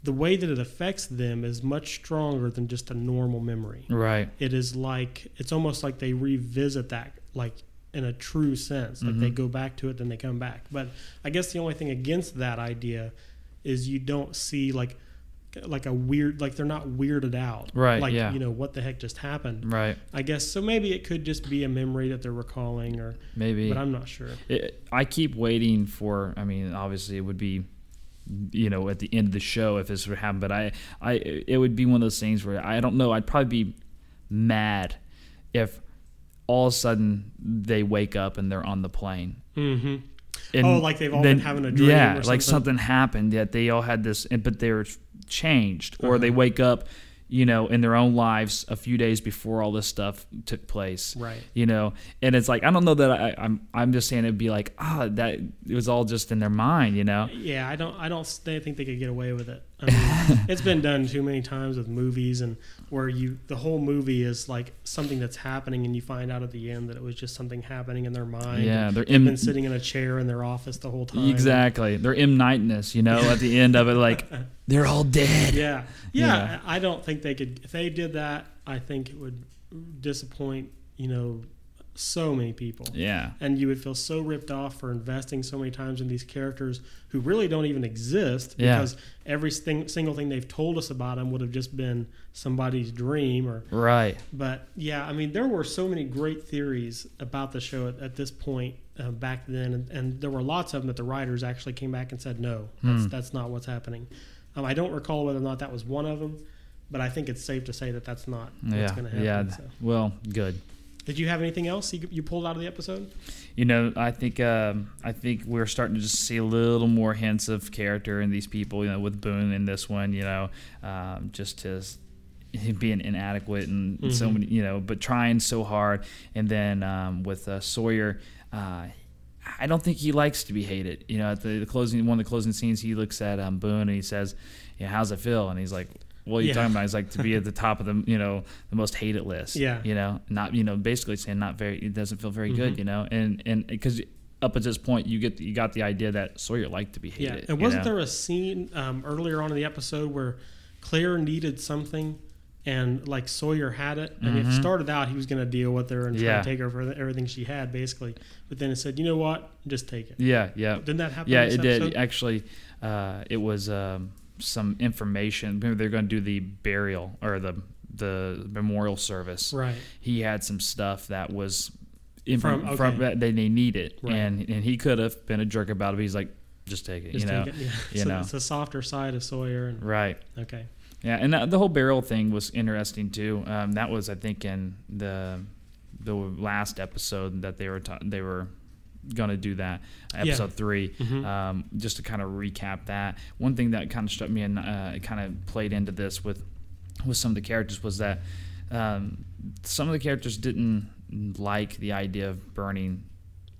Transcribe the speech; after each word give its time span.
the 0.02 0.12
way 0.12 0.36
that 0.36 0.48
it 0.48 0.58
affects 0.58 1.06
them 1.06 1.44
is 1.44 1.62
much 1.64 1.96
stronger 1.96 2.48
than 2.48 2.68
just 2.68 2.90
a 2.90 2.94
normal 2.94 3.40
memory. 3.40 3.84
Right. 3.90 4.28
it 4.38 4.54
is 4.54 4.74
like 4.76 5.30
it's 5.36 5.52
almost 5.52 5.82
like 5.82 5.98
they 5.98 6.12
revisit 6.12 6.88
that 6.90 7.12
like 7.34 7.54
in 7.96 8.04
a 8.04 8.12
true 8.12 8.54
sense 8.54 9.02
like 9.02 9.18
they 9.18 9.30
Mhm. 9.30 9.34
go 9.42 9.48
back 9.48 9.76
to 9.78 9.88
it 9.88 9.96
then 9.98 10.08
they 10.08 10.16
come 10.28 10.38
back 10.38 10.60
but 10.70 10.86
i 11.24 11.30
guess 11.30 11.52
the 11.52 11.58
only 11.58 11.74
thing 11.74 11.90
against 11.90 12.36
that 12.38 12.58
idea 12.58 13.12
is 13.64 13.88
you 13.88 13.98
don't 13.98 14.36
see 14.36 14.70
like 14.72 14.96
like 15.64 15.86
a 15.86 15.92
weird 15.92 16.38
like 16.42 16.54
they're 16.56 16.66
not 16.76 16.86
weirded 16.86 17.34
out 17.34 17.70
Right, 17.74 18.02
like 18.02 18.12
yeah. 18.12 18.30
you 18.34 18.38
know 18.38 18.50
what 18.50 18.74
the 18.74 18.82
heck 18.82 19.00
just 19.00 19.16
happened 19.18 19.72
Right. 19.72 19.96
i 20.12 20.20
guess 20.20 20.46
so 20.46 20.60
maybe 20.60 20.92
it 20.92 21.02
could 21.04 21.24
just 21.24 21.48
be 21.48 21.64
a 21.64 21.68
memory 21.68 22.08
that 22.10 22.20
they're 22.22 22.32
recalling 22.44 23.00
or 23.00 23.14
Maybe. 23.34 23.68
but 23.70 23.78
i'm 23.78 23.90
not 23.92 24.06
sure 24.08 24.28
it, 24.48 24.82
I 24.92 25.04
keep 25.06 25.34
waiting 25.34 25.86
for. 25.86 26.32
I 26.36 26.44
mean, 26.44 26.72
obviously, 26.74 27.16
it 27.16 27.22
would 27.22 27.36
be, 27.38 27.64
you 28.52 28.68
know, 28.70 28.88
at 28.88 28.98
the 28.98 29.08
end 29.12 29.28
of 29.28 29.32
the 29.32 29.40
show 29.40 29.76
if 29.78 29.86
this 29.88 30.06
would 30.08 30.18
happen. 30.18 30.40
But 30.40 30.52
I, 30.52 30.72
I, 31.00 31.12
it 31.14 31.58
would 31.58 31.74
be 31.76 31.84
one 31.86 31.96
of 31.96 32.00
those 32.02 32.18
things 32.20 32.44
where 32.46 32.64
I 32.64 32.80
don't 32.80 32.96
know. 32.96 33.10
I'd 33.12 33.26
probably 33.26 33.64
be 33.64 33.74
mad 34.30 34.96
if 35.52 35.80
all 36.46 36.66
of 36.68 36.72
a 36.72 36.76
sudden 36.76 37.32
they 37.38 37.82
wake 37.82 38.14
up 38.16 38.38
and 38.38 38.50
they're 38.50 38.64
on 38.66 38.82
the 38.82 38.88
plane. 38.88 39.36
mm-hmm. 39.56 39.96
And 40.54 40.66
Oh, 40.66 40.78
like 40.78 40.98
they've 40.98 41.12
all 41.12 41.22
been 41.22 41.40
having 41.40 41.64
a 41.64 41.70
dream 41.70 41.90
Yeah, 41.90 42.12
or 42.12 42.22
like 42.22 42.40
something? 42.42 42.76
something 42.76 42.78
happened 42.78 43.32
that 43.32 43.52
they 43.52 43.70
all 43.70 43.82
had 43.82 44.04
this, 44.04 44.26
but 44.26 44.58
they're 44.58 44.84
changed, 45.28 45.96
or 46.04 46.18
they 46.18 46.28
Uh-huh. 46.28 46.36
wake 46.36 46.60
up, 46.60 46.88
you 47.28 47.44
know, 47.46 47.66
in 47.66 47.80
their 47.80 47.96
own 47.96 48.14
lives 48.14 48.64
a 48.68 48.76
few 48.76 48.96
days 48.96 49.20
before 49.20 49.62
all 49.62 49.72
this 49.72 49.86
stuff 49.86 50.24
took 50.44 50.68
place 50.68 51.16
right 51.16 51.42
you 51.54 51.66
know 51.66 51.92
and 52.22 52.36
it's 52.36 52.48
like 52.48 52.62
i 52.62 52.70
don't 52.70 52.84
know 52.84 52.94
that 52.94 53.10
I, 53.10 53.34
i'm 53.36 53.66
i'm 53.74 53.92
just 53.92 54.08
saying 54.08 54.22
it'd 54.24 54.38
be 54.38 54.48
like 54.48 54.72
ah 54.78 55.08
that 55.10 55.34
it 55.68 55.74
was 55.74 55.88
all 55.88 56.04
just 56.04 56.30
in 56.30 56.38
their 56.38 56.50
mind 56.50 56.94
you 56.96 57.02
know 57.02 57.28
Yeah, 57.32 57.68
I 57.68 57.74
don't. 57.74 57.96
I 57.98 58.08
don't 58.08 58.24
th- 58.44 58.62
think 58.62 58.76
they 58.76 58.84
could 58.84 59.00
get 59.00 59.08
away 59.08 59.32
with 59.32 59.48
it. 59.48 59.60
I 59.80 59.86
mean, 59.86 60.40
it's 60.48 60.62
been 60.62 60.80
done 60.80 61.06
too 61.06 61.22
many 61.22 61.42
times 61.42 61.76
with 61.76 61.86
movies, 61.86 62.40
and 62.40 62.56
where 62.88 63.08
you 63.08 63.38
the 63.46 63.56
whole 63.56 63.78
movie 63.78 64.22
is 64.22 64.48
like 64.48 64.72
something 64.84 65.20
that's 65.20 65.36
happening, 65.36 65.84
and 65.84 65.94
you 65.94 66.00
find 66.00 66.32
out 66.32 66.42
at 66.42 66.50
the 66.50 66.70
end 66.70 66.88
that 66.88 66.96
it 66.96 67.02
was 67.02 67.14
just 67.14 67.34
something 67.34 67.62
happening 67.62 68.06
in 68.06 68.12
their 68.12 68.24
mind. 68.24 68.64
Yeah, 68.64 68.90
they're 68.90 69.04
been 69.04 69.36
sitting 69.36 69.64
in 69.64 69.72
a 69.72 69.80
chair 69.80 70.18
in 70.18 70.26
their 70.26 70.42
office 70.42 70.78
the 70.78 70.90
whole 70.90 71.04
time. 71.04 71.28
exactly 71.28 71.96
they're 71.96 72.14
m 72.14 72.36
nightness 72.36 72.94
you 72.94 73.02
know 73.02 73.18
at 73.18 73.38
the 73.38 73.58
end 73.58 73.76
of 73.76 73.88
it 73.88 73.94
like 73.94 74.24
they're 74.66 74.86
all 74.86 75.04
dead 75.04 75.54
Yeah, 75.54 75.82
yeah. 76.12 76.26
Yeah. 76.26 76.60
I 76.64 76.78
don't 76.78 77.04
think 77.04 77.22
they 77.22 77.34
could. 77.34 77.60
If 77.62 77.72
they 77.72 77.90
did 77.90 78.14
that, 78.14 78.46
I 78.66 78.78
think 78.78 79.10
it 79.10 79.16
would 79.16 79.44
disappoint. 80.00 80.70
You 80.96 81.08
know, 81.08 81.42
so 81.98 82.34
many 82.34 82.52
people. 82.52 82.86
yeah 82.94 83.30
and 83.40 83.58
you 83.58 83.66
would 83.68 83.82
feel 83.82 83.94
so 83.94 84.20
ripped 84.20 84.50
off 84.50 84.78
for 84.78 84.90
investing 84.92 85.42
so 85.42 85.58
many 85.58 85.70
times 85.70 86.00
in 86.00 86.08
these 86.08 86.22
characters 86.24 86.80
who 87.08 87.20
really 87.20 87.48
don't 87.48 87.64
even 87.66 87.84
exist 87.84 88.54
Yeah. 88.58 88.76
because 88.76 88.96
every 89.24 89.50
thing, 89.50 89.88
single 89.88 90.12
thing 90.14 90.28
they've 90.28 90.46
told 90.46 90.76
us 90.78 90.90
about 90.90 91.16
them 91.16 91.30
would 91.30 91.40
have 91.40 91.50
just 91.52 91.76
been 91.76 92.06
somebody's 92.32 92.92
dream 92.92 93.48
or 93.48 93.64
right 93.70 94.16
but 94.32 94.68
yeah 94.76 95.06
i 95.06 95.12
mean 95.12 95.32
there 95.32 95.46
were 95.48 95.64
so 95.64 95.88
many 95.88 96.04
great 96.04 96.44
theories 96.46 97.06
about 97.18 97.52
the 97.52 97.60
show 97.60 97.88
at, 97.88 97.98
at 98.00 98.14
this 98.16 98.30
point 98.30 98.74
uh, 98.98 99.10
back 99.10 99.44
then 99.48 99.72
and, 99.74 99.90
and 99.90 100.20
there 100.20 100.30
were 100.30 100.42
lots 100.42 100.74
of 100.74 100.82
them 100.82 100.86
that 100.88 100.96
the 100.96 101.02
writers 101.04 101.42
actually 101.42 101.72
came 101.72 101.90
back 101.92 102.12
and 102.12 102.20
said 102.20 102.38
no 102.40 102.68
that's, 102.82 103.02
Hmm. 103.04 103.08
that's 103.08 103.32
not 103.32 103.48
what's 103.50 103.66
happening 103.66 104.06
Um, 104.54 104.64
I 104.64 104.74
don't 104.74 104.92
recall 104.92 105.24
whether 105.26 105.38
or 105.38 105.42
not 105.42 105.58
that 105.60 105.70
was 105.72 105.84
one 105.84 106.06
of 106.06 106.18
them, 106.18 106.38
but 106.90 107.00
I 107.02 107.08
think 107.10 107.28
it's 107.28 107.44
safe 107.44 107.64
to 107.64 107.72
say 107.74 107.90
that 107.90 108.04
that's 108.06 108.26
not 108.26 108.48
what's 108.62 108.74
yeah, 108.76 108.88
going 108.94 109.04
to 109.04 109.10
happen. 109.10 109.24
yeah. 109.24 109.48
so. 109.56 109.64
Well, 109.82 110.12
good. 110.32 110.54
Did 111.06 111.18
you 111.18 111.28
have 111.28 111.40
anything 111.40 111.66
else 111.68 111.92
you, 111.94 112.06
you 112.10 112.22
pulled 112.22 112.44
out 112.46 112.56
of 112.56 112.60
the 112.60 112.66
episode? 112.66 113.10
You 113.56 113.64
know, 113.64 113.92
I 113.96 114.10
think 114.10 114.38
um, 114.40 114.90
I 115.02 115.12
think 115.12 115.44
we're 115.46 115.66
starting 115.66 115.94
to 115.94 116.00
just 116.02 116.16
see 116.26 116.36
a 116.36 116.44
little 116.44 116.88
more 116.88 117.14
hints 117.14 117.48
of 117.48 117.70
character 117.72 118.20
in 118.20 118.30
these 118.30 118.46
people. 118.46 118.84
You 118.84 118.90
know, 118.90 118.98
with 119.00 119.20
Boone 119.20 119.52
in 119.52 119.64
this 119.64 119.88
one, 119.88 120.12
you 120.12 120.22
know, 120.24 120.50
um, 120.82 121.30
just 121.32 121.62
his 121.62 121.98
being 122.78 123.00
inadequate 123.00 123.68
and 123.68 124.12
so 124.12 124.28
Mhm. 124.28 124.32
many, 124.32 124.46
you 124.46 124.62
know, 124.62 124.80
but 124.80 125.00
trying 125.00 125.40
so 125.40 125.62
hard. 125.64 126.04
And 126.34 126.48
then 126.48 126.82
um, 126.82 127.22
with 127.22 127.46
uh, 127.48 127.60
Sawyer, 127.60 128.18
uh, 128.52 128.86
I 129.60 129.66
don't 129.68 129.82
think 129.82 129.98
he 129.98 130.10
likes 130.10 130.42
to 130.44 130.52
be 130.52 130.64
hated. 130.64 131.04
You 131.08 131.18
know, 131.18 131.30
at 131.32 131.40
the, 131.40 131.60
the 131.60 131.66
closing 131.66 132.04
one 132.04 132.18
of 132.18 132.24
the 132.24 132.28
closing 132.28 132.52
scenes, 132.52 132.80
he 132.80 132.94
looks 132.96 133.22
at 133.22 133.38
um, 133.38 133.58
Boone 133.58 133.82
and 133.82 133.90
he 133.90 134.02
says, 134.02 134.34
"Yeah, 134.78 134.88
how's 134.88 135.12
it 135.12 135.20
feel?" 135.20 135.48
And 135.50 135.58
he's 135.60 135.72
like. 135.72 135.88
What 136.26 136.38
are 136.38 136.42
you 136.42 136.48
Yeah. 136.48 136.54
talking 136.54 136.72
about? 136.72 136.82
He's 136.82 136.92
like 136.94 137.10
to 137.10 137.22
be 137.22 137.34
at 137.36 137.44
the 137.44 137.52
top 137.52 137.80
of 137.80 137.86
the, 137.86 138.02
you 138.06 138.18
know, 138.18 138.42
the 138.70 138.76
most 138.76 138.94
hated 138.96 139.24
list. 139.24 139.56
Yeah. 139.56 139.80
You 139.84 139.94
know, 139.94 140.20
not, 140.28 140.54
you 140.54 140.64
know, 140.64 140.76
basically 140.76 141.16
saying 141.16 141.38
not 141.38 141.56
very, 141.56 141.78
it 141.78 141.94
doesn't 141.94 142.18
feel 142.20 142.30
very 142.32 142.50
Mhm. 142.52 142.56
good, 142.56 142.78
you 142.78 142.84
know, 142.84 143.06
and 143.10 143.42
and 143.46 143.66
because 143.66 144.02
up 144.42 144.54
at 144.56 144.62
this 144.62 144.76
point 144.76 145.06
you 145.06 145.18
get 145.18 145.40
you 145.40 145.54
got 145.54 145.72
the 145.72 145.82
idea 145.82 146.12
that 146.12 146.38
Sawyer 146.38 146.68
liked 146.68 146.92
to 146.94 147.00
be 147.00 147.10
hated. 147.10 147.44
Yeah, 147.44 147.44
and 147.48 147.60
wasn't 147.60 147.84
know? 147.84 147.92
there 147.92 147.98
a 148.00 148.06
scene 148.06 148.68
um, 148.74 149.02
earlier 149.06 149.40
on 149.40 149.50
in 149.50 149.56
the 149.56 149.64
episode 149.64 150.10
where 150.10 150.36
Claire 150.80 151.16
needed 151.16 151.58
something, 151.60 152.18
and 152.66 153.06
like 153.06 153.28
Sawyer 153.28 153.70
had 153.70 153.96
it, 153.98 154.16
and 154.20 154.36
it 154.36 154.46
Mhm. 154.46 154.52
started 154.58 154.90
out 154.90 155.08
he 155.08 155.14
was 155.16 155.26
going 155.26 155.42
to 155.42 155.48
deal 155.50 155.70
with 155.72 155.88
her 155.90 156.06
and 156.08 156.16
try 156.18 156.26
Yeah. 156.26 156.42
to 156.42 156.44
take 156.44 156.58
her 156.58 156.68
for 156.68 156.82
everything 156.92 157.26
she 157.26 157.44
had, 157.44 157.72
basically. 157.72 158.14
But 158.48 158.58
then 158.58 158.70
it 158.70 158.76
said, 158.76 158.98
you 158.98 159.04
know 159.04 159.16
what, 159.16 159.48
just 159.66 159.88
take 159.88 160.10
it. 160.10 160.16
Yeah, 160.18 160.50
yeah, 160.56 160.76
Didn't 160.78 160.96
that 160.96 161.12
happen? 161.12 161.32
yeah. 161.32 161.44
It 161.44 161.60
did 161.62 161.94
actually. 161.94 162.42
Uh, 162.82 163.22
it 163.30 163.38
was 163.38 163.68
um, 163.70 164.10
some 164.38 164.76
information. 164.80 165.58
Maybe 165.60 165.74
they're 165.74 165.88
going 165.88 166.04
to 166.08 166.16
do 166.16 166.20
the 166.20 166.40
burial 166.40 167.18
or 167.22 167.38
the 167.38 167.62
the 167.94 168.46
memorial 168.50 168.96
service. 168.96 169.52
Right. 169.54 169.74
He 170.00 170.20
had 170.20 170.44
some 170.44 170.60
stuff 170.60 171.06
that 171.08 171.32
was 171.32 171.70
info 172.26 172.58
From- 172.60 172.76
from, 172.76 172.86
okay. 172.94 172.98
that 172.98 173.20
they 173.20 173.32
they 173.32 173.48
needed, 173.48 173.98
Right. 174.02 174.14
and 174.14 174.48
and 174.50 174.62
he 174.64 174.76
could 174.76 174.98
have 174.98 175.24
been 175.26 175.40
a 175.40 175.46
jerk 175.46 175.70
about 175.70 175.94
it. 175.94 175.96
But 175.96 176.02
he's 176.02 176.14
like, 176.14 176.28
just 176.66 176.84
take 176.84 177.04
it, 177.04 177.12
Just 177.12 177.26
you 177.26 177.32
know. 177.32 177.42
it. 177.42 177.54
Yeah. 177.54 177.70
you 177.92 178.02
so 178.02 178.08
know. 178.08 178.20
it's 178.20 178.32
the 178.32 178.40
softer 178.40 178.82
side 178.82 179.14
of 179.14 179.22
Sawyer. 179.24 179.68
And, 179.68 179.82
Right. 179.82 180.18
Okay. 180.38 180.66
Yeah, 181.02 181.18
and 181.20 181.32
that, 181.34 181.50
the 181.50 181.58
whole 181.58 181.68
burial 181.68 182.02
thing 182.02 182.30
was 182.30 182.50
interesting 182.50 183.10
too. 183.10 183.44
Um, 183.46 183.72
that 183.72 183.90
was, 183.90 184.08
I 184.10 184.14
think, 184.16 184.44
in 184.44 184.74
the 184.88 185.40
the 186.00 186.14
last 186.14 186.78
episode 186.80 187.42
that 187.42 187.56
they 187.58 187.68
were 187.68 187.80
ta- 187.80 187.98
they 188.04 188.20
were 188.20 188.48
going 189.14 189.30
to 189.30 189.36
do 189.36 189.54
that 189.56 189.82
episode 190.14 190.52
three. 190.52 190.90
Mhm. 190.98 191.24
Um, 191.24 191.64
just 191.76 191.96
to 191.96 192.02
kind 192.02 192.22
of 192.22 192.30
recap 192.30 192.86
that, 192.86 193.18
one 193.38 193.56
thing 193.56 193.72
that 193.72 193.90
kind 193.90 194.06
of 194.06 194.12
struck 194.12 194.30
me 194.30 194.42
and 194.42 194.58
uh, 194.58 194.98
kind 195.02 195.20
of 195.20 195.46
played 195.46 195.72
into 195.72 195.92
this 195.92 196.24
with 196.24 196.44
with 197.04 197.16
some 197.16 197.32
of 197.32 197.34
the 197.34 197.40
characters 197.40 197.82
was 197.82 197.98
that 197.98 198.20
um, 198.70 199.24
some 199.62 199.88
of 199.88 199.92
the 199.92 199.98
characters 199.98 200.36
didn't 200.36 200.90
like 201.38 201.76
the 201.76 201.92
idea 201.92 202.30
of 202.30 202.54
burning 202.54 203.04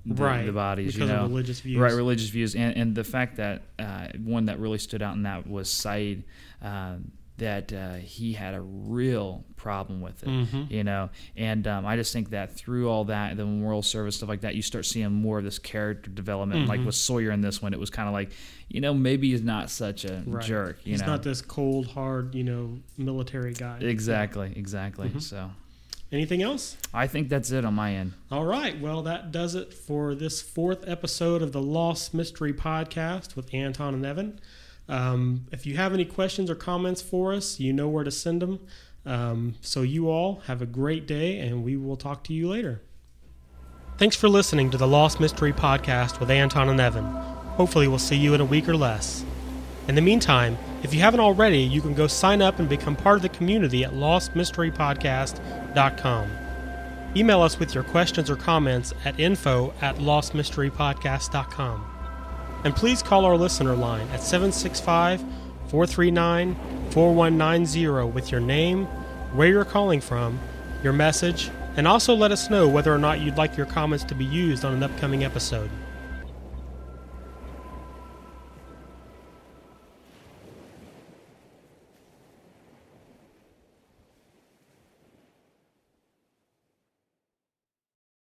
the, 0.05 0.23
right. 0.23 0.47
the 0.47 0.53
bodies, 0.53 0.95
because 0.95 1.09
you 1.09 1.15
know, 1.15 1.25
of 1.25 1.31
religious 1.31 1.61
views. 1.61 1.79
Right, 1.79 1.93
religious 1.93 2.29
views, 2.29 2.55
and 2.55 2.77
and 2.77 2.95
the 2.95 3.05
fact 3.05 3.37
that 3.37 3.63
uh, 3.79 4.09
one 4.23 4.47
that 4.47 4.59
really 4.61 4.79
stood 4.79 5.03
out 5.03 5.17
in 5.17 5.25
that 5.25 5.47
was 5.47 5.69
Sayid, 5.69 6.23
uh, 6.63 6.97
that 7.39 7.73
uh, 7.73 7.95
he 7.95 8.33
had 8.33 8.55
a 8.55 8.61
real 8.61 9.45
problem 9.57 10.01
with 10.01 10.23
it, 10.23 10.29
Mhm. 10.29 10.71
you 10.71 10.85
know, 10.85 11.11
and 11.37 11.67
um, 11.67 11.85
I 11.85 11.97
just 11.97 12.13
think 12.13 12.31
that 12.31 12.55
through 12.55 12.89
all 12.89 13.05
that, 13.07 13.37
the 13.37 13.45
memorial 13.45 13.83
service 13.83 14.17
stuff 14.17 14.29
like 14.29 14.41
that, 14.43 14.55
you 14.55 14.63
start 14.63 14.87
seeing 14.87 15.13
more 15.13 15.39
of 15.39 15.45
this 15.45 15.59
character 15.59 16.11
development. 16.11 16.67
Like 16.69 16.81
Mhm. 16.81 16.87
with 16.87 16.95
Sawyer 16.95 17.31
in 17.33 17.41
this 17.43 17.61
one, 17.61 17.73
it 17.75 17.81
was 17.81 17.91
kind 17.91 18.09
of 18.09 18.13
like, 18.15 18.31
you 18.69 18.81
know, 18.81 18.95
maybe 18.95 19.31
he's 19.33 19.43
not 19.43 19.71
such 19.71 20.05
a 20.05 20.23
Right. 20.27 20.45
jerk, 20.45 20.79
you 20.85 20.93
He's 20.93 21.01
know. 21.01 21.09
not 21.09 21.23
this 21.25 21.43
cold, 21.43 21.89
hard, 21.89 22.35
you 22.35 22.45
know, 22.45 22.79
military 22.97 23.53
guy. 23.53 23.79
exactly, 23.81 24.53
exactly. 24.57 25.09
Mhm. 25.11 25.21
So 25.23 25.51
Anything 26.13 26.41
else? 26.41 26.77
I 26.95 27.09
think 27.09 27.29
that's 27.29 27.51
it 27.51 27.65
on 27.65 27.75
my 27.75 27.93
end. 27.97 28.13
All 28.31 28.45
right. 28.45 28.81
Well, 28.81 29.03
that 29.03 29.33
does 29.33 29.57
it 29.57 29.75
for 29.75 30.15
this 30.15 30.41
fourth 30.41 30.87
episode 30.89 31.43
of 31.43 31.51
the 31.51 31.61
Lost 31.61 32.15
Mystery 32.15 32.53
Podcast 32.53 33.35
with 33.35 33.53
Anton 33.53 33.93
and 33.93 34.07
Evan. 34.07 34.39
Um, 34.89 35.47
if 35.51 35.67
you 35.67 35.77
have 35.77 35.93
any 35.93 36.05
questions 36.05 36.51
or 36.51 36.55
comments 36.55 37.03
for 37.03 37.33
us, 37.33 37.59
you 37.59 37.73
know 37.73 37.89
where 37.89 38.05
to 38.05 38.11
send 38.11 38.43
them. 38.43 38.61
Um, 39.05 39.55
so, 39.61 39.83
you 39.83 40.09
all 40.09 40.43
have 40.47 40.61
a 40.61 40.67
great 40.67 41.07
day, 41.07 41.39
and 41.39 41.63
we 41.63 41.77
will 41.77 41.97
talk 41.97 42.25
to 42.25 42.33
you 42.33 42.49
later. 42.49 42.83
Thanks 43.99 44.17
for 44.17 44.29
listening 44.29 44.71
to 44.71 44.77
the 44.77 44.87
Lost 44.87 45.21
Mystery 45.21 45.53
Podcast 45.53 46.21
with 46.21 46.31
Anton 46.31 46.69
and 46.69 46.81
Evan. 46.81 47.05
Hopefully, 47.05 47.89
we'll 47.89 47.99
see 47.99 48.17
you 48.17 48.35
in 48.35 48.41
a 48.41 48.45
week 48.45 48.69
or 48.69 48.77
less. 48.77 49.25
In 49.89 49.95
the 49.95 50.03
meantime, 50.03 50.59
if 50.83 50.93
you 50.93 51.01
haven't 51.01 51.21
already, 51.21 51.61
you 51.61 51.81
can 51.81 51.95
go 51.95 52.07
sign 52.07 52.43
up 52.43 52.59
and 52.59 52.69
become 52.69 52.97
part 52.97 53.17
of 53.17 53.23
the 53.23 53.29
community 53.29 53.85
at 53.85 53.93
lostmysterypodcast.com. 53.93 56.31
Email 57.17 57.41
us 57.41 57.59
with 57.59 57.75
your 57.75 57.85
questions 57.85 58.29
or 58.29 58.37
comments 58.37 58.93
at 59.05 59.19
info 59.19 59.73
at 59.81 59.97
lostmysterypodcast.com. 59.97 61.96
And 62.67 62.75
please 62.75 63.01
call 63.01 63.25
our 63.25 63.37
listener 63.37 63.77
line 63.77 64.09
at 64.09 64.21
765 64.21 65.21
439 65.69 66.57
4190 66.91 68.13
with 68.13 68.33
your 68.33 68.41
name, 68.41 68.87
where 69.37 69.47
you're 69.47 69.65
calling 69.65 70.01
from, 70.01 70.41
your 70.83 70.93
message, 70.93 71.49
and 71.77 71.87
also 71.87 72.13
let 72.13 72.33
us 72.33 72.51
know 72.51 72.67
whether 72.67 72.93
or 72.93 72.99
not 72.99 73.21
you'd 73.21 73.37
like 73.37 73.57
your 73.57 73.67
comments 73.67 74.03
to 74.07 74.17
be 74.17 74.25
used 74.25 74.65
on 74.65 74.75
an 74.75 74.83
upcoming 74.83 75.23
episode. 75.23 75.71